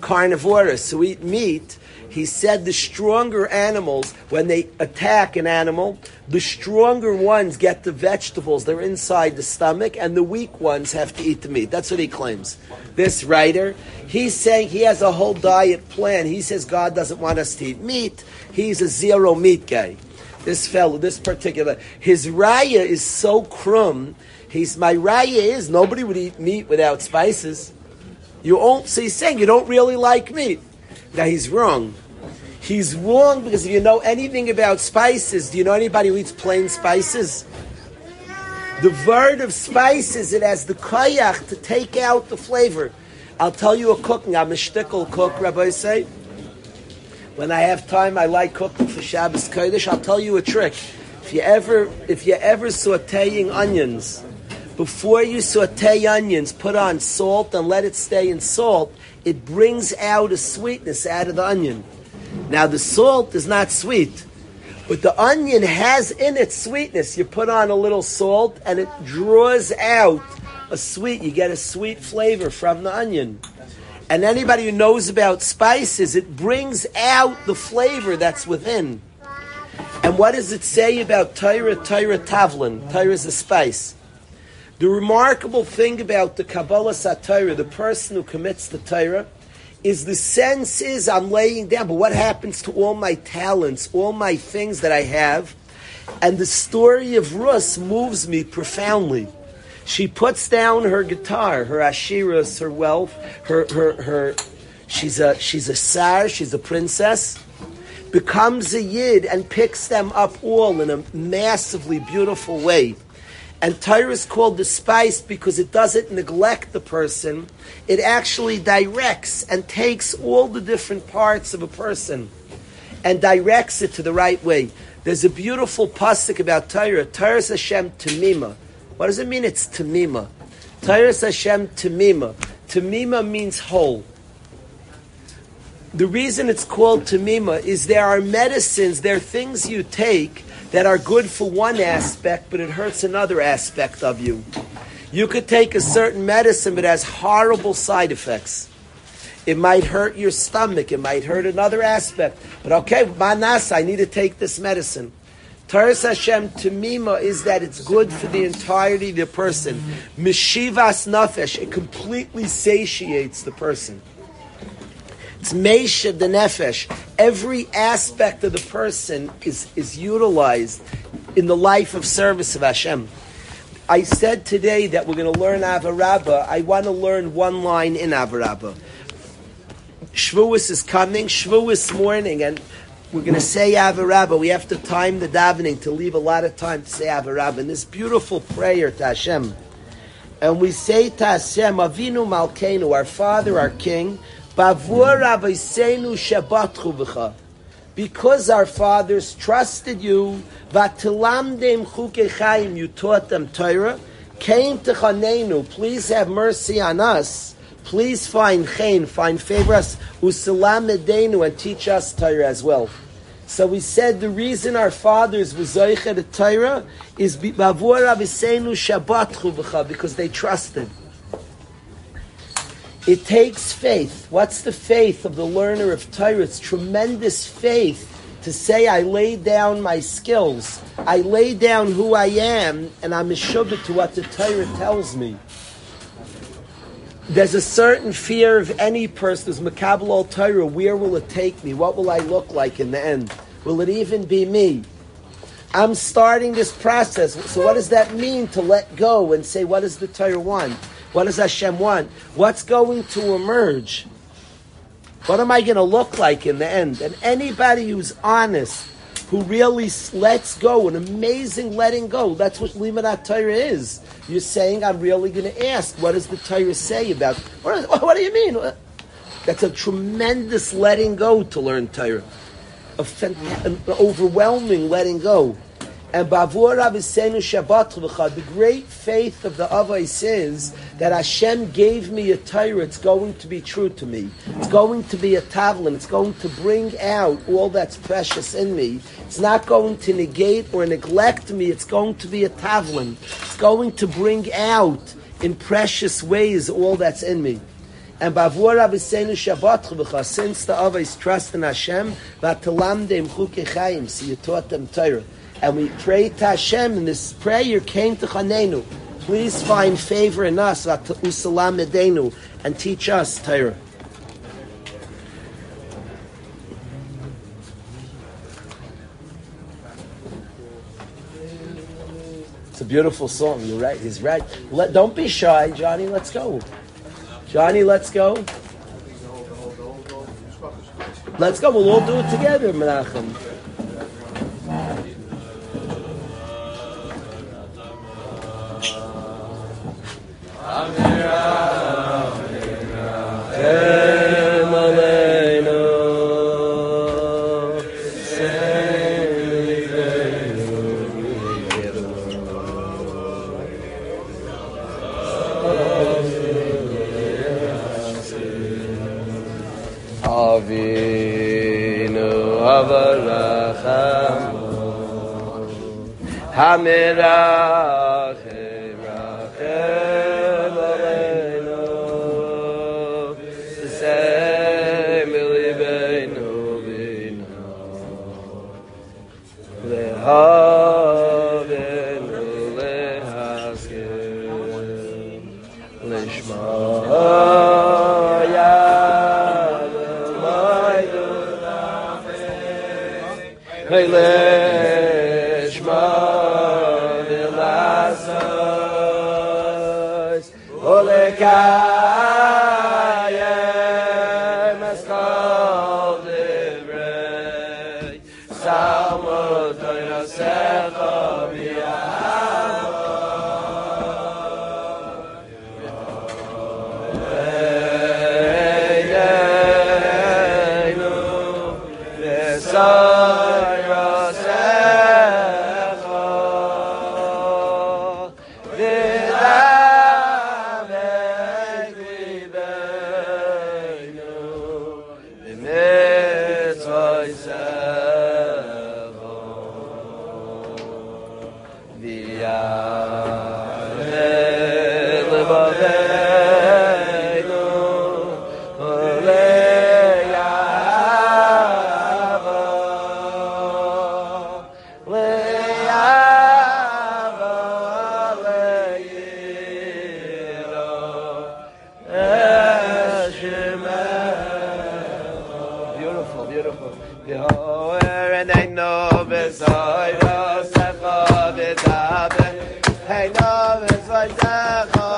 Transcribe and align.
carnivorous, 0.00 0.92
who 0.92 1.02
eat 1.02 1.24
meat, 1.24 1.76
he 2.08 2.24
said 2.24 2.64
the 2.64 2.72
stronger 2.72 3.48
animals, 3.48 4.12
when 4.30 4.46
they 4.46 4.68
attack 4.78 5.34
an 5.34 5.48
animal, 5.48 5.98
the 6.28 6.40
stronger 6.40 7.12
ones 7.12 7.56
get 7.56 7.82
the 7.82 7.90
vegetables, 7.90 8.64
they're 8.64 8.80
inside 8.80 9.34
the 9.34 9.42
stomach, 9.42 9.96
and 9.96 10.16
the 10.16 10.22
weak 10.22 10.60
ones 10.60 10.92
have 10.92 11.16
to 11.16 11.24
eat 11.24 11.42
the 11.42 11.48
meat. 11.48 11.72
That's 11.72 11.90
what 11.90 11.98
he 11.98 12.06
claims. 12.06 12.58
This 12.94 13.24
writer, 13.24 13.74
he's 14.06 14.34
saying 14.34 14.68
he 14.68 14.82
has 14.82 15.02
a 15.02 15.10
whole 15.10 15.34
diet 15.34 15.88
plan. 15.88 16.26
He 16.26 16.42
says 16.42 16.64
God 16.64 16.94
doesn't 16.94 17.18
want 17.18 17.40
us 17.40 17.56
to 17.56 17.66
eat 17.66 17.80
meat. 17.80 18.22
He's 18.52 18.80
a 18.80 18.86
zero 18.86 19.34
meat 19.34 19.66
guy. 19.66 19.96
This 20.48 20.66
fellow, 20.66 20.96
this 20.96 21.18
particular, 21.18 21.78
his 22.00 22.26
raya 22.26 22.80
is 22.80 23.04
so 23.04 23.42
crumb. 23.42 24.16
He's 24.48 24.78
my 24.78 24.94
raya 24.94 25.26
is 25.26 25.68
nobody 25.68 26.04
would 26.04 26.16
eat 26.16 26.40
meat 26.40 26.70
without 26.70 27.02
spices. 27.02 27.70
You 28.42 28.56
won't. 28.56 28.88
He's 28.88 29.14
saying 29.14 29.40
you 29.40 29.44
don't 29.44 29.68
really 29.68 29.96
like 29.96 30.32
meat. 30.32 30.60
Now 31.12 31.26
he's 31.26 31.50
wrong. 31.50 31.92
He's 32.60 32.96
wrong 32.96 33.44
because 33.44 33.66
if 33.66 33.72
you 33.72 33.80
know 33.80 33.98
anything 33.98 34.48
about 34.48 34.80
spices, 34.80 35.50
do 35.50 35.58
you 35.58 35.64
know 35.64 35.74
anybody 35.74 36.08
who 36.08 36.16
eats 36.16 36.32
plain 36.32 36.70
spices? 36.70 37.44
The 38.80 38.96
word 39.06 39.42
of 39.42 39.52
spices, 39.52 40.32
it 40.32 40.42
has 40.42 40.64
the 40.64 40.72
koyach 40.72 41.46
to 41.48 41.56
take 41.56 41.98
out 41.98 42.30
the 42.30 42.38
flavor. 42.38 42.90
I'll 43.38 43.52
tell 43.52 43.76
you 43.76 43.90
a 43.90 44.00
cooking. 44.00 44.34
I'm 44.34 44.50
a 44.50 44.54
shtickle 44.54 45.10
cook, 45.10 45.38
Rabbi 45.42 45.68
say. 45.68 46.06
When 47.38 47.52
I 47.52 47.60
have 47.60 47.86
time, 47.86 48.18
I 48.18 48.26
like 48.26 48.52
cooking 48.52 48.88
for 48.88 49.00
Shabbos 49.00 49.48
Kodesh. 49.48 49.86
I'll 49.86 50.00
tell 50.00 50.18
you 50.18 50.38
a 50.38 50.42
trick. 50.42 50.72
If 51.22 51.32
you 51.32 51.40
ever, 51.40 51.88
if 52.08 52.26
you 52.26 52.34
ever 52.34 52.66
sautéing 52.66 53.54
onions, 53.54 54.24
before 54.76 55.22
you 55.22 55.40
saute 55.40 56.04
onions, 56.04 56.52
put 56.52 56.74
on 56.74 56.98
salt 56.98 57.54
and 57.54 57.68
let 57.68 57.84
it 57.84 57.94
stay 57.94 58.28
in 58.28 58.40
salt. 58.40 58.92
It 59.24 59.44
brings 59.44 59.94
out 59.98 60.32
a 60.32 60.36
sweetness 60.36 61.06
out 61.06 61.28
of 61.28 61.36
the 61.36 61.46
onion. 61.46 61.84
Now 62.48 62.66
the 62.66 62.80
salt 62.80 63.32
is 63.36 63.46
not 63.46 63.70
sweet, 63.70 64.26
but 64.88 65.02
the 65.02 65.16
onion 65.16 65.62
has 65.62 66.10
in 66.10 66.36
it 66.36 66.52
sweetness. 66.52 67.16
You 67.16 67.24
put 67.24 67.48
on 67.48 67.70
a 67.70 67.76
little 67.76 68.02
salt 68.02 68.58
and 68.66 68.80
it 68.80 68.88
draws 69.04 69.70
out 69.70 70.24
a 70.72 70.76
sweet. 70.76 71.22
You 71.22 71.30
get 71.30 71.52
a 71.52 71.56
sweet 71.56 72.00
flavor 72.00 72.50
from 72.50 72.82
the 72.82 72.92
onion. 72.92 73.38
And 74.10 74.24
anybody 74.24 74.64
who 74.64 74.72
knows 74.72 75.08
about 75.08 75.42
spices, 75.42 76.16
it 76.16 76.34
brings 76.34 76.86
out 76.96 77.36
the 77.44 77.54
flavor 77.54 78.16
that's 78.16 78.46
within. 78.46 79.02
And 80.02 80.16
what 80.16 80.34
does 80.34 80.52
it 80.52 80.64
say 80.64 81.00
about 81.00 81.36
Torah, 81.36 81.76
Torah 81.76 82.18
Tavlin? 82.18 82.90
Torah 82.90 83.12
is 83.12 83.26
a 83.26 83.32
spice. 83.32 83.94
The 84.78 84.88
remarkable 84.88 85.64
thing 85.64 86.00
about 86.00 86.36
the 86.36 86.44
Kabbalas 86.44 87.22
Torah, 87.22 87.54
the 87.54 87.64
person 87.64 88.16
who 88.16 88.22
commits 88.22 88.68
the 88.68 88.78
Torah, 88.78 89.26
is 89.84 90.04
the 90.04 90.14
sense 90.14 90.80
is 90.80 91.08
I'm 91.08 91.30
laying 91.30 91.68
down, 91.68 91.88
but 91.88 91.94
what 91.94 92.12
happens 92.12 92.62
to 92.62 92.72
all 92.72 92.94
my 92.94 93.14
talents, 93.14 93.90
all 93.92 94.12
my 94.12 94.36
things 94.36 94.80
that 94.80 94.92
I 94.92 95.02
have? 95.02 95.54
And 96.22 96.38
the 96.38 96.46
story 96.46 97.16
of 97.16 97.34
Rus 97.34 97.76
moves 97.76 98.26
me 98.26 98.42
profoundly. 98.44 99.28
She 99.88 100.06
puts 100.06 100.50
down 100.50 100.84
her 100.84 101.02
guitar, 101.02 101.64
her 101.64 101.78
ashirus, 101.78 102.60
her 102.60 102.70
wealth, 102.70 103.10
her 103.46 103.66
her 103.72 104.02
her. 104.02 104.34
She's 104.86 105.18
a 105.18 105.38
she's 105.38 105.70
a 105.70 105.74
sar, 105.74 106.28
she's 106.28 106.52
a 106.52 106.58
princess, 106.58 107.42
becomes 108.12 108.74
a 108.74 108.82
yid 108.82 109.24
and 109.24 109.48
picks 109.48 109.88
them 109.88 110.12
up 110.12 110.44
all 110.44 110.82
in 110.82 110.90
a 110.90 111.02
massively 111.16 112.00
beautiful 112.00 112.60
way. 112.60 112.96
And 113.62 113.80
Torah 113.80 114.12
is 114.12 114.26
called 114.26 114.58
the 114.58 114.64
spice 114.66 115.22
because 115.22 115.58
it 115.58 115.72
doesn't 115.72 116.12
neglect 116.12 116.74
the 116.74 116.80
person. 116.80 117.46
It 117.88 117.98
actually 117.98 118.58
directs 118.58 119.44
and 119.44 119.66
takes 119.66 120.12
all 120.12 120.48
the 120.48 120.60
different 120.60 121.08
parts 121.08 121.54
of 121.54 121.62
a 121.62 121.66
person 121.66 122.28
and 123.04 123.22
directs 123.22 123.80
it 123.80 123.94
to 123.94 124.02
the 124.02 124.12
right 124.12 124.42
way. 124.44 124.70
There's 125.04 125.24
a 125.24 125.30
beautiful 125.30 125.88
pasuk 125.88 126.40
about 126.40 126.68
Torah. 126.68 127.06
Torah 127.06 127.38
is 127.38 127.48
Hashem 127.48 127.92
Tamima. 127.92 128.54
What 128.98 129.06
does 129.06 129.20
it 129.20 129.28
mean? 129.28 129.44
It's 129.44 129.68
Tamima. 129.68 130.26
Is 130.82 131.20
Hashem 131.20 131.68
Tamima. 131.68 132.34
Tamima 132.66 133.26
means 133.26 133.60
whole. 133.60 134.04
The 135.94 136.08
reason 136.08 136.48
it's 136.48 136.64
called 136.64 137.02
Tamima 137.02 137.62
is 137.64 137.86
there 137.86 138.04
are 138.04 138.20
medicines, 138.20 139.02
there 139.02 139.16
are 139.16 139.20
things 139.20 139.70
you 139.70 139.84
take 139.84 140.44
that 140.72 140.84
are 140.84 140.98
good 140.98 141.30
for 141.30 141.48
one 141.48 141.80
aspect, 141.80 142.50
but 142.50 142.58
it 142.58 142.70
hurts 142.70 143.04
another 143.04 143.40
aspect 143.40 144.02
of 144.02 144.20
you. 144.20 144.44
You 145.12 145.28
could 145.28 145.46
take 145.46 145.76
a 145.76 145.80
certain 145.80 146.26
medicine, 146.26 146.74
but 146.74 146.82
it 146.82 146.88
has 146.88 147.04
horrible 147.04 147.74
side 147.74 148.10
effects. 148.10 148.68
It 149.46 149.56
might 149.56 149.84
hurt 149.84 150.16
your 150.16 150.32
stomach. 150.32 150.90
It 150.90 150.98
might 150.98 151.22
hurt 151.22 151.46
another 151.46 151.82
aspect. 151.82 152.36
But 152.64 152.72
okay, 152.72 153.10
manas, 153.16 153.70
I 153.70 153.82
need 153.82 153.96
to 153.96 154.06
take 154.06 154.38
this 154.38 154.58
medicine. 154.58 155.12
Toras 155.68 156.02
Hashem 156.02 156.48
Tamima 156.50 157.20
is 157.20 157.44
that 157.44 157.62
it's 157.62 157.84
good 157.84 158.10
for 158.10 158.26
the 158.28 158.44
entirety 158.44 159.10
of 159.10 159.16
the 159.16 159.26
person. 159.26 159.78
Mishivas 160.16 161.06
Nafesh, 161.06 161.58
it 161.58 161.70
completely 161.70 162.46
satiates 162.46 163.42
the 163.42 163.52
person. 163.52 164.00
It's 165.40 165.52
Meisha 165.52 166.18
the 166.18 166.24
Nefesh. 166.24 166.90
Every 167.18 167.66
aspect 167.74 168.44
of 168.44 168.52
the 168.52 168.66
person 168.70 169.30
is, 169.42 169.70
is 169.76 169.98
utilized 169.98 170.82
in 171.36 171.44
the 171.44 171.56
life 171.56 171.92
of 171.92 172.06
service 172.06 172.56
of 172.56 172.62
Hashem. 172.62 173.06
I 173.90 174.04
said 174.04 174.46
today 174.46 174.86
that 174.86 175.06
we're 175.06 175.16
going 175.16 175.30
to 175.30 175.38
learn 175.38 175.60
Ahavah 175.60 175.98
Rabbah. 175.98 176.46
I 176.48 176.62
want 176.62 176.84
to 176.84 176.92
learn 176.92 177.34
one 177.34 177.62
line 177.62 177.94
in 177.94 178.10
Ahavah 178.10 178.40
Rabbah. 178.40 178.74
Shavuos 180.14 180.70
is 180.70 180.82
coming, 180.82 181.26
Shavuos 181.26 181.94
morning, 181.94 182.42
and 182.42 182.58
we're 183.10 183.22
going 183.22 183.34
to 183.34 183.40
say 183.40 183.72
Ahavah 183.72 184.06
Rabbah. 184.06 184.36
We 184.36 184.48
have 184.48 184.68
to 184.68 184.76
time 184.76 185.18
the 185.18 185.28
davening 185.28 185.80
to 185.82 185.90
leave 185.90 186.14
a 186.14 186.18
lot 186.18 186.44
of 186.44 186.56
time 186.56 186.82
to 186.82 186.88
say 186.88 187.06
Ahavah 187.06 187.36
Rabbah. 187.36 187.60
And 187.60 187.70
this 187.70 187.84
beautiful 187.84 188.40
prayer 188.40 188.90
to 188.90 189.04
Hashem. 189.04 189.54
And 190.42 190.60
we 190.60 190.72
say 190.72 191.08
to 191.08 191.24
Hashem, 191.24 191.76
Avinu 191.76 192.26
Malkeinu, 192.26 192.94
our 192.94 193.06
Father, 193.06 193.58
our 193.58 193.70
King, 193.70 194.18
Bavur 194.54 195.22
Avaisenu 195.22 196.12
Shabatchu 196.12 196.94
B'cha. 196.94 197.32
Because 197.94 198.50
our 198.50 198.66
fathers 198.66 199.34
trusted 199.34 200.02
you, 200.02 200.42
Vatilamdem 200.70 201.86
Chukechaim, 201.86 202.76
you 202.76 202.88
taught 202.88 203.30
them 203.30 203.48
Torah, 203.48 203.98
came 204.38 204.78
to 204.80 204.92
Chanenu, 204.92 205.68
please 205.68 206.08
have 206.10 206.28
mercy 206.28 206.78
on 206.78 207.00
us. 207.00 207.56
Please 207.88 208.26
find 208.26 208.68
chen, 208.68 209.06
find 209.06 209.40
favor 209.40 209.72
us, 209.72 209.96
usalam 210.20 210.94
medenu, 210.94 211.46
and 211.46 211.58
teach 211.58 211.88
us 211.88 212.12
Torah 212.12 212.46
as 212.46 212.62
well. 212.62 212.90
So 213.46 213.66
we 213.66 213.80
said 213.80 214.20
the 214.20 214.28
reason 214.28 214.76
our 214.76 214.90
fathers 214.90 215.54
were 215.54 215.64
zoicha 215.64 216.14
the 216.14 216.22
Torah 216.24 216.84
is 217.16 217.34
because 219.88 220.16
they 220.16 220.28
trusted. 220.28 220.90
It 223.06 223.24
takes 223.24 223.72
faith. 223.72 224.26
What's 224.28 224.60
the 224.60 224.72
faith 224.72 225.24
of 225.24 225.34
the 225.34 225.46
learner 225.46 225.90
of 225.90 226.10
Torah? 226.10 226.42
It's 226.42 226.60
tremendous 226.60 227.46
faith 227.46 228.04
to 228.42 228.52
say, 228.52 228.86
I 228.86 229.00
lay 229.00 229.36
down 229.36 229.80
my 229.80 230.00
skills, 230.00 230.82
I 230.98 231.22
lay 231.22 231.54
down 231.54 231.92
who 231.92 232.12
I 232.14 232.26
am, 232.26 232.90
and 233.02 233.14
I'm 233.14 233.30
mishubit 233.30 233.82
to 233.86 233.94
what 233.94 234.14
the 234.14 234.24
Torah 234.24 234.66
tells 234.76 235.16
me. 235.16 235.38
There's 237.28 237.54
a 237.54 237.60
certain 237.60 238.14
fear 238.14 238.56
of 238.56 238.70
any 238.78 239.06
person 239.06 239.52
who's 239.52 239.60
Makabal 239.60 240.08
al. 240.08 240.68
Where 240.68 240.96
will 240.96 241.14
it 241.16 241.28
take 241.28 241.62
me? 241.62 241.74
What 241.74 241.94
will 241.94 242.10
I 242.10 242.18
look 242.18 242.52
like 242.52 242.80
in 242.80 242.90
the 242.90 242.98
end? 242.98 243.30
Will 243.66 243.82
it 243.82 243.90
even 243.90 244.24
be 244.24 244.46
me? 244.46 244.82
I'm 245.74 245.94
starting 245.94 246.52
this 246.52 246.72
process. 246.72 247.34
So, 247.50 247.62
what 247.62 247.74
does 247.74 247.90
that 247.90 248.14
mean 248.14 248.48
to 248.48 248.62
let 248.62 248.96
go 248.96 249.34
and 249.34 249.44
say, 249.44 249.64
what 249.64 249.80
does 249.80 249.98
the 249.98 250.08
Torah 250.08 250.40
want? 250.40 250.72
What 251.12 251.24
does 251.24 251.36
Hashem 251.36 251.78
want? 251.78 252.10
What's 252.34 252.62
going 252.62 253.04
to 253.04 253.34
emerge? 253.34 254.06
What 255.26 255.38
am 255.38 255.50
I 255.50 255.60
going 255.60 255.76
to 255.76 255.82
look 255.82 256.18
like 256.18 256.46
in 256.46 256.58
the 256.58 256.66
end? 256.66 257.02
And 257.02 257.14
anybody 257.22 257.90
who's 257.90 258.14
honest, 258.24 258.90
who 259.30 259.42
really 259.42 259.90
lets 260.12 260.56
go, 260.58 260.88
an 260.88 260.96
amazing 260.96 261.76
letting 261.76 262.08
go, 262.08 262.34
that's 262.34 262.60
what 262.60 262.70
Limanat 262.70 263.24
Torah 263.24 263.52
is. 263.54 264.00
You're 264.26 264.40
saying, 264.40 264.82
I'm 264.82 265.00
really 265.00 265.30
going 265.30 265.52
to 265.52 265.68
ask, 265.68 265.94
what 266.02 266.12
does 266.12 266.26
the 266.28 266.38
Torah 266.38 266.74
say 266.74 267.12
about, 267.12 267.36
what, 267.62 268.02
what 268.02 268.16
do 268.16 268.22
you 268.22 268.32
mean? 268.32 268.56
Uh, 268.56 268.74
that's 269.44 269.62
a 269.62 269.70
tremendous 269.70 270.72
letting 270.72 271.16
go 271.16 271.42
to 271.42 271.60
learn 271.60 271.88
Torah. 271.88 272.22
A 272.98 273.02
fant- 273.02 273.64
an 273.64 273.78
overwhelming 273.88 274.88
letting 274.88 275.18
go. 275.18 275.56
And 276.10 276.30
Bavur 276.30 276.78
Avisenu 276.78 277.36
Shabbat 277.36 278.34
the 278.34 278.40
great 278.40 278.86
faith 278.86 279.44
of 279.44 279.58
the 279.58 279.66
Avos 279.66 280.22
is 280.26 280.74
that 280.96 281.12
Hashem 281.12 281.70
gave 281.72 282.10
me 282.10 282.30
a 282.30 282.38
Torah, 282.38 282.78
it's 282.78 282.96
going 282.96 283.34
to 283.34 283.46
be 283.46 283.60
true 283.60 283.90
to 283.90 284.06
me. 284.06 284.30
It's 284.56 284.68
going 284.68 285.04
to 285.04 285.18
be 285.18 285.34
a 285.34 285.42
tavlin, 285.42 285.94
it's 285.94 286.06
going 286.06 286.32
to 286.34 286.48
bring 286.48 286.98
out 287.00 287.38
all 287.46 287.68
that's 287.68 287.98
precious 287.98 288.54
in 288.54 288.74
me. 288.74 289.00
It's 289.26 289.38
not 289.38 289.66
going 289.66 289.98
to 289.98 290.14
negate 290.14 290.72
or 290.72 290.86
neglect 290.86 291.50
me, 291.50 291.66
it's 291.66 291.84
going 291.84 292.14
to 292.14 292.26
be 292.26 292.44
a 292.44 292.48
tavlin. 292.48 293.16
It's 293.42 293.58
going 293.58 293.92
to 293.96 294.06
bring 294.06 294.50
out 294.54 295.14
in 295.42 295.56
precious 295.56 296.22
ways 296.22 296.70
all 296.70 296.96
that's 296.96 297.22
in 297.22 297.42
me. 297.42 297.60
And 298.18 298.34
Bavur 298.34 298.78
Avisenu 298.78 299.32
Shabbat 299.32 300.24
since 300.24 300.64
the 300.64 300.72
Avos 300.72 301.18
trust 301.20 301.54
in 301.54 301.60
Hashem, 301.64 302.14
V'atalamdem 302.40 303.26
Chukei 303.26 303.68
Chaim, 303.68 304.08
so 304.08 304.24
you 304.24 304.36
taught 304.36 304.70
them 304.70 304.86
Torah 304.86 305.22
and 305.62 305.76
we 305.76 305.88
pray 306.00 306.28
to 306.28 306.46
Hashem, 306.46 306.98
and 306.98 307.08
this 307.08 307.32
prayer 307.32 307.80
came 307.80 308.16
to 308.16 308.26
Chanenu. 308.26 308.84
Please 309.20 309.62
find 309.62 309.98
favor 309.98 310.44
in 310.44 310.58
us, 310.58 310.86
and 310.86 312.78
teach 312.78 313.08
us 313.08 313.42
Torah. 313.42 313.76
It's 322.70 322.80
a 322.80 322.84
beautiful 322.84 323.26
song. 323.26 323.60
You're 323.64 323.80
right. 323.80 323.98
He's 323.98 324.22
right. 324.22 324.42
Let, 324.70 324.92
don't 324.92 325.16
be 325.16 325.26
shy, 325.26 325.72
Johnny. 325.72 326.06
Let's 326.06 326.30
go. 326.30 326.60
Johnny, 327.48 327.82
let's 327.82 328.08
go. 328.08 328.44
Let's 331.38 331.58
go. 331.58 331.72
We'll 331.72 331.90
all 331.90 332.06
do 332.06 332.20
it 332.20 332.30
together, 332.30 332.72
Menachem. 332.72 333.47
Avinu 360.68 362.28
Jagad. 474.68 475.17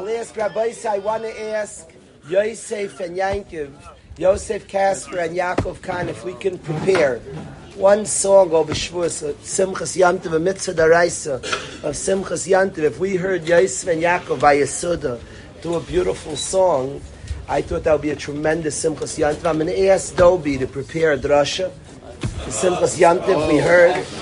Ask, 0.00 0.36
Rabbi, 0.36 0.72
I 0.88 0.98
want 1.00 1.22
to 1.24 1.42
ask 1.50 1.90
Yosef 2.28 3.00
and 3.00 3.16
Yankiv, 3.16 3.72
Yosef 4.16 4.66
Kasper 4.66 5.18
and 5.18 5.36
Yaakov 5.36 5.82
Khan, 5.82 6.08
if 6.08 6.24
we 6.24 6.32
can 6.34 6.58
prepare 6.58 7.18
one 7.74 8.06
song 8.06 8.52
over 8.52 8.72
Shavuos, 8.72 9.28
uh, 9.28 9.32
Simchas 9.42 9.96
Yantiv, 9.96 10.34
a 10.34 10.38
mitzvah 10.38 10.74
daraisa 10.74 11.34
of 11.84 11.94
Simchas 11.94 12.48
Yantiv. 12.48 12.78
If 12.78 12.98
we 12.98 13.16
heard 13.16 13.46
Yosef 13.46 13.88
and 13.88 14.02
Yaakov 14.02 14.40
by 14.40 14.56
Yasuda 14.56 15.20
do 15.60 15.74
a 15.74 15.80
beautiful 15.80 16.36
song, 16.36 17.00
I 17.48 17.60
thought 17.60 17.84
that 17.84 17.92
would 17.92 18.02
be 18.02 18.10
a 18.10 18.16
tremendous 18.16 18.82
Simchas 18.82 19.18
Yantiv. 19.18 19.44
I'm 19.44 19.58
going 19.58 19.66
to 19.66 19.88
ask 19.88 20.14
Dobi 20.14 20.58
to 20.58 20.66
prepare 20.66 21.12
a 21.12 21.18
drasha. 21.18 21.70
The 22.20 22.50
Simchas 22.50 22.98
Yantiv 22.98 23.48
we 23.48 23.58
heard. 23.58 24.21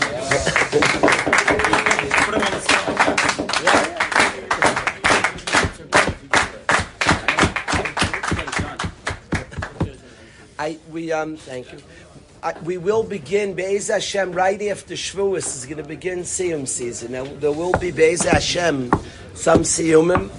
I 10.60 10.76
we 10.92 11.10
um 11.10 11.38
thank 11.38 11.72
you. 11.72 11.78
I, 12.42 12.52
we 12.60 12.76
will 12.76 13.02
begin 13.02 13.54
Be'ez 13.54 13.88
Hashem 13.88 14.32
right 14.32 14.60
after 14.60 14.92
Shavuos 14.92 15.56
is 15.56 15.64
going 15.64 15.78
to 15.78 15.88
begin 15.88 16.18
Siyum 16.18 16.68
season. 16.68 17.12
Now 17.12 17.24
there 17.24 17.50
will 17.50 17.72
be 17.72 17.90
Be'ez 17.90 18.24
Hashem 18.24 18.90
some 19.32 19.60
Siyumim 19.60 20.30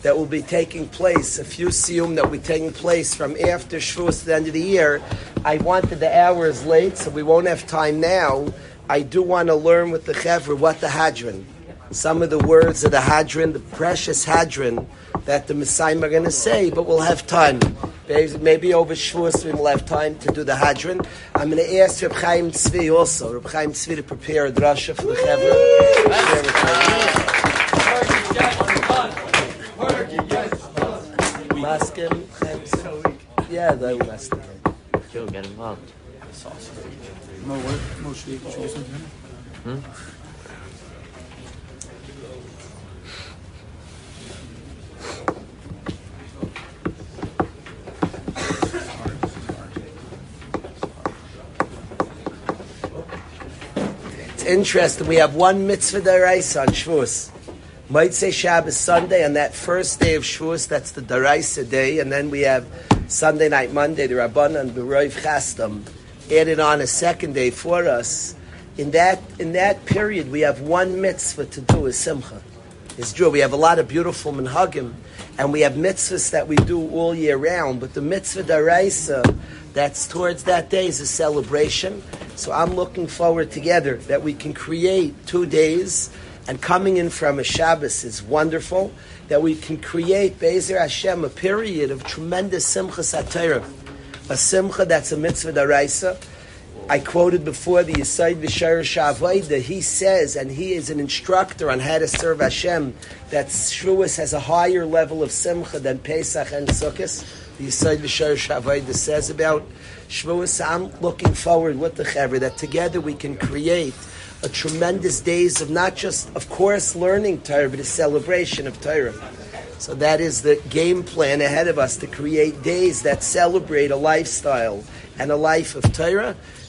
that 0.00 0.16
will 0.16 0.24
be 0.24 0.40
taking 0.40 0.88
place, 0.88 1.38
a 1.38 1.44
few 1.44 1.66
Siyum 1.66 2.14
that 2.14 2.24
will 2.24 2.30
be 2.30 2.38
taking 2.38 2.72
place 2.72 3.14
from 3.14 3.36
after 3.36 3.76
Shavuos 3.76 4.20
to 4.20 4.26
the 4.26 4.34
end 4.36 4.46
of 4.46 4.54
the 4.54 4.62
year. 4.62 5.02
I 5.44 5.58
wanted 5.58 6.00
the 6.00 6.18
hours 6.18 6.64
late, 6.64 6.96
so 6.96 7.10
we 7.10 7.22
won't 7.22 7.46
have 7.46 7.66
time 7.66 8.00
now. 8.00 8.46
I 8.88 9.02
do 9.02 9.22
want 9.22 9.48
to 9.48 9.54
learn 9.54 9.90
with 9.90 10.06
the 10.06 10.14
Chevra 10.14 10.58
what 10.58 10.80
the 10.80 10.86
Hadran, 10.86 11.44
some 11.90 12.22
of 12.22 12.30
the 12.30 12.38
words 12.38 12.82
of 12.82 12.92
the 12.92 12.96
Hadran, 13.12 13.52
the 13.52 13.60
precious 13.60 14.24
Hadran 14.24 14.86
that 15.26 15.48
the 15.48 15.54
Messiah 15.54 15.98
are 15.98 16.08
going 16.08 16.24
to 16.24 16.30
say, 16.30 16.70
but 16.70 16.86
we'll 16.86 17.00
have 17.00 17.26
time. 17.26 17.60
Maybe 18.08 18.72
over 18.72 18.94
Shavuos 18.94 19.44
we 19.44 19.52
will 19.52 19.66
have 19.66 19.84
time 19.84 20.16
to 20.20 20.32
do 20.32 20.44
the 20.44 20.54
Hadran. 20.54 21.06
I'm 21.34 21.50
going 21.50 21.62
to 21.62 21.78
ask 21.78 22.00
Reb 22.00 22.12
Chaim 22.12 22.50
Tzvi 22.52 22.96
also, 22.96 23.34
Reb 23.34 23.46
Chaim 23.46 23.72
Tzvi 23.72 23.96
to 23.96 24.02
prepare 24.02 24.46
a 24.46 24.52
drasha 24.52 24.94
for 24.94 25.02
the 25.02 25.14
Chevra. 25.14 25.52
Maskim, 31.60 32.28
Chaim 32.38 32.60
Tzvi. 32.60 33.50
Yeah, 33.50 33.72
they 33.72 33.98
maskim. 33.98 34.40
Joe, 35.12 35.26
get 35.26 35.46
involved. 35.46 35.92
Mo, 37.44 37.58
what? 37.58 38.02
Mo, 38.02 38.12
should 38.12 38.28
you, 38.28 38.38
should 38.38 38.54
you 38.54 38.60
do 38.62 38.68
something? 38.68 39.82
It's 54.34 54.44
interesting. 54.44 55.06
We 55.06 55.16
have 55.16 55.34
one 55.34 55.66
mitzvah 55.66 56.00
daraisa 56.00 56.62
on 56.62 56.68
Shavuos. 56.68 57.30
Might 57.88 58.14
say 58.14 58.32
Shabbos 58.32 58.76
Sunday 58.76 59.24
on 59.24 59.34
that 59.34 59.54
first 59.54 60.00
day 60.00 60.16
of 60.16 60.24
Shavuos. 60.24 60.66
That's 60.66 60.90
the 60.90 61.02
daraisa 61.02 61.70
day, 61.70 62.00
and 62.00 62.10
then 62.10 62.30
we 62.30 62.40
have 62.40 62.66
Sunday 63.06 63.48
night, 63.48 63.72
Monday, 63.72 64.08
the 64.08 64.14
Rabbanan, 64.14 64.74
the 64.74 64.80
Roiv 64.80 65.12
Chastam, 65.22 65.82
added 66.30 66.58
on 66.58 66.80
a 66.80 66.86
second 66.86 67.34
day 67.34 67.50
for 67.50 67.86
us. 67.88 68.34
In 68.76 68.90
that 68.90 69.22
in 69.38 69.52
that 69.52 69.86
period, 69.86 70.30
we 70.30 70.40
have 70.40 70.60
one 70.60 71.00
mitzvah 71.00 71.46
to 71.46 71.60
do 71.60 71.86
is 71.86 71.96
Simcha. 71.96 72.42
It's 72.98 73.12
true. 73.12 73.28
We 73.28 73.40
have 73.40 73.52
a 73.52 73.56
lot 73.56 73.78
of 73.78 73.88
beautiful 73.88 74.32
minhagim, 74.32 74.94
and 75.36 75.52
we 75.52 75.60
have 75.60 75.74
mitzvahs 75.74 76.30
that 76.30 76.48
we 76.48 76.56
do 76.56 76.88
all 76.92 77.14
year 77.14 77.36
round. 77.36 77.78
But 77.78 77.92
the 77.92 78.00
mitzvah 78.00 78.44
daraisa 78.44 79.38
that's 79.74 80.08
towards 80.08 80.44
that 80.44 80.70
day 80.70 80.86
is 80.86 80.98
a 81.02 81.06
celebration. 81.06 82.02
So 82.36 82.52
I'm 82.52 82.72
looking 82.72 83.06
forward 83.06 83.50
together 83.50 83.98
that 84.08 84.22
we 84.22 84.32
can 84.32 84.54
create 84.54 85.26
two 85.26 85.44
days, 85.44 86.08
and 86.48 86.58
coming 86.62 86.96
in 86.96 87.10
from 87.10 87.38
a 87.38 87.44
Shabbos 87.44 88.02
is 88.02 88.22
wonderful. 88.22 88.90
That 89.28 89.42
we 89.42 89.56
can 89.56 89.76
create 89.76 90.40
Bezer 90.40 90.80
Hashem 90.80 91.22
a 91.22 91.28
period 91.28 91.90
of 91.90 92.02
tremendous 92.02 92.64
simcha 92.64 93.02
satira, 93.02 93.62
a 94.30 94.38
simcha 94.38 94.86
that's 94.86 95.12
a 95.12 95.18
mitzvah 95.18 95.52
daraisa. 95.52 96.16
I 96.88 97.00
quoted 97.00 97.44
before 97.44 97.82
the 97.82 97.94
Yesod 97.94 98.36
V'Shoresh 98.36 98.96
HaAvodah. 98.96 99.60
He 99.60 99.80
says, 99.80 100.36
and 100.36 100.50
he 100.52 100.74
is 100.74 100.88
an 100.88 101.00
instructor 101.00 101.68
on 101.68 101.80
how 101.80 101.98
to 101.98 102.06
serve 102.06 102.38
Hashem, 102.40 102.94
that 103.30 103.46
Shavuos 103.46 104.16
has 104.18 104.32
a 104.32 104.38
higher 104.38 104.86
level 104.86 105.22
of 105.22 105.32
simcha 105.32 105.80
than 105.80 105.98
Pesach 105.98 106.52
and 106.52 106.68
Sukkot. 106.68 107.26
The 107.58 107.66
Yesod 107.66 107.96
V'Shoresh 107.96 108.48
HaAvodah 108.48 108.94
says 108.94 109.30
about 109.30 109.66
Shavuos. 110.08 110.64
I'm 110.64 110.92
looking 111.00 111.34
forward 111.34 111.76
with 111.76 111.96
the 111.96 112.04
Chaver 112.04 112.38
that 112.38 112.56
together 112.56 113.00
we 113.00 113.14
can 113.14 113.36
create 113.36 113.94
a 114.44 114.48
tremendous 114.48 115.20
days 115.20 115.60
of 115.60 115.70
not 115.70 115.96
just, 115.96 116.34
of 116.36 116.48
course, 116.50 116.94
learning 116.94 117.40
Torah, 117.40 117.68
but 117.68 117.80
a 117.80 117.84
celebration 117.84 118.68
of 118.68 118.80
Torah. 118.80 119.14
So 119.78 119.94
that 119.94 120.20
is 120.20 120.42
the 120.42 120.62
game 120.70 121.02
plan 121.02 121.40
ahead 121.40 121.68
of 121.68 121.78
us 121.78 121.96
to 121.98 122.06
create 122.06 122.62
days 122.62 123.02
that 123.02 123.22
celebrate 123.22 123.90
a 123.90 123.96
lifestyle 123.96 124.84
and 125.18 125.30
a 125.30 125.36
life 125.36 125.74
of 125.74 125.92
Torah. 125.92 126.36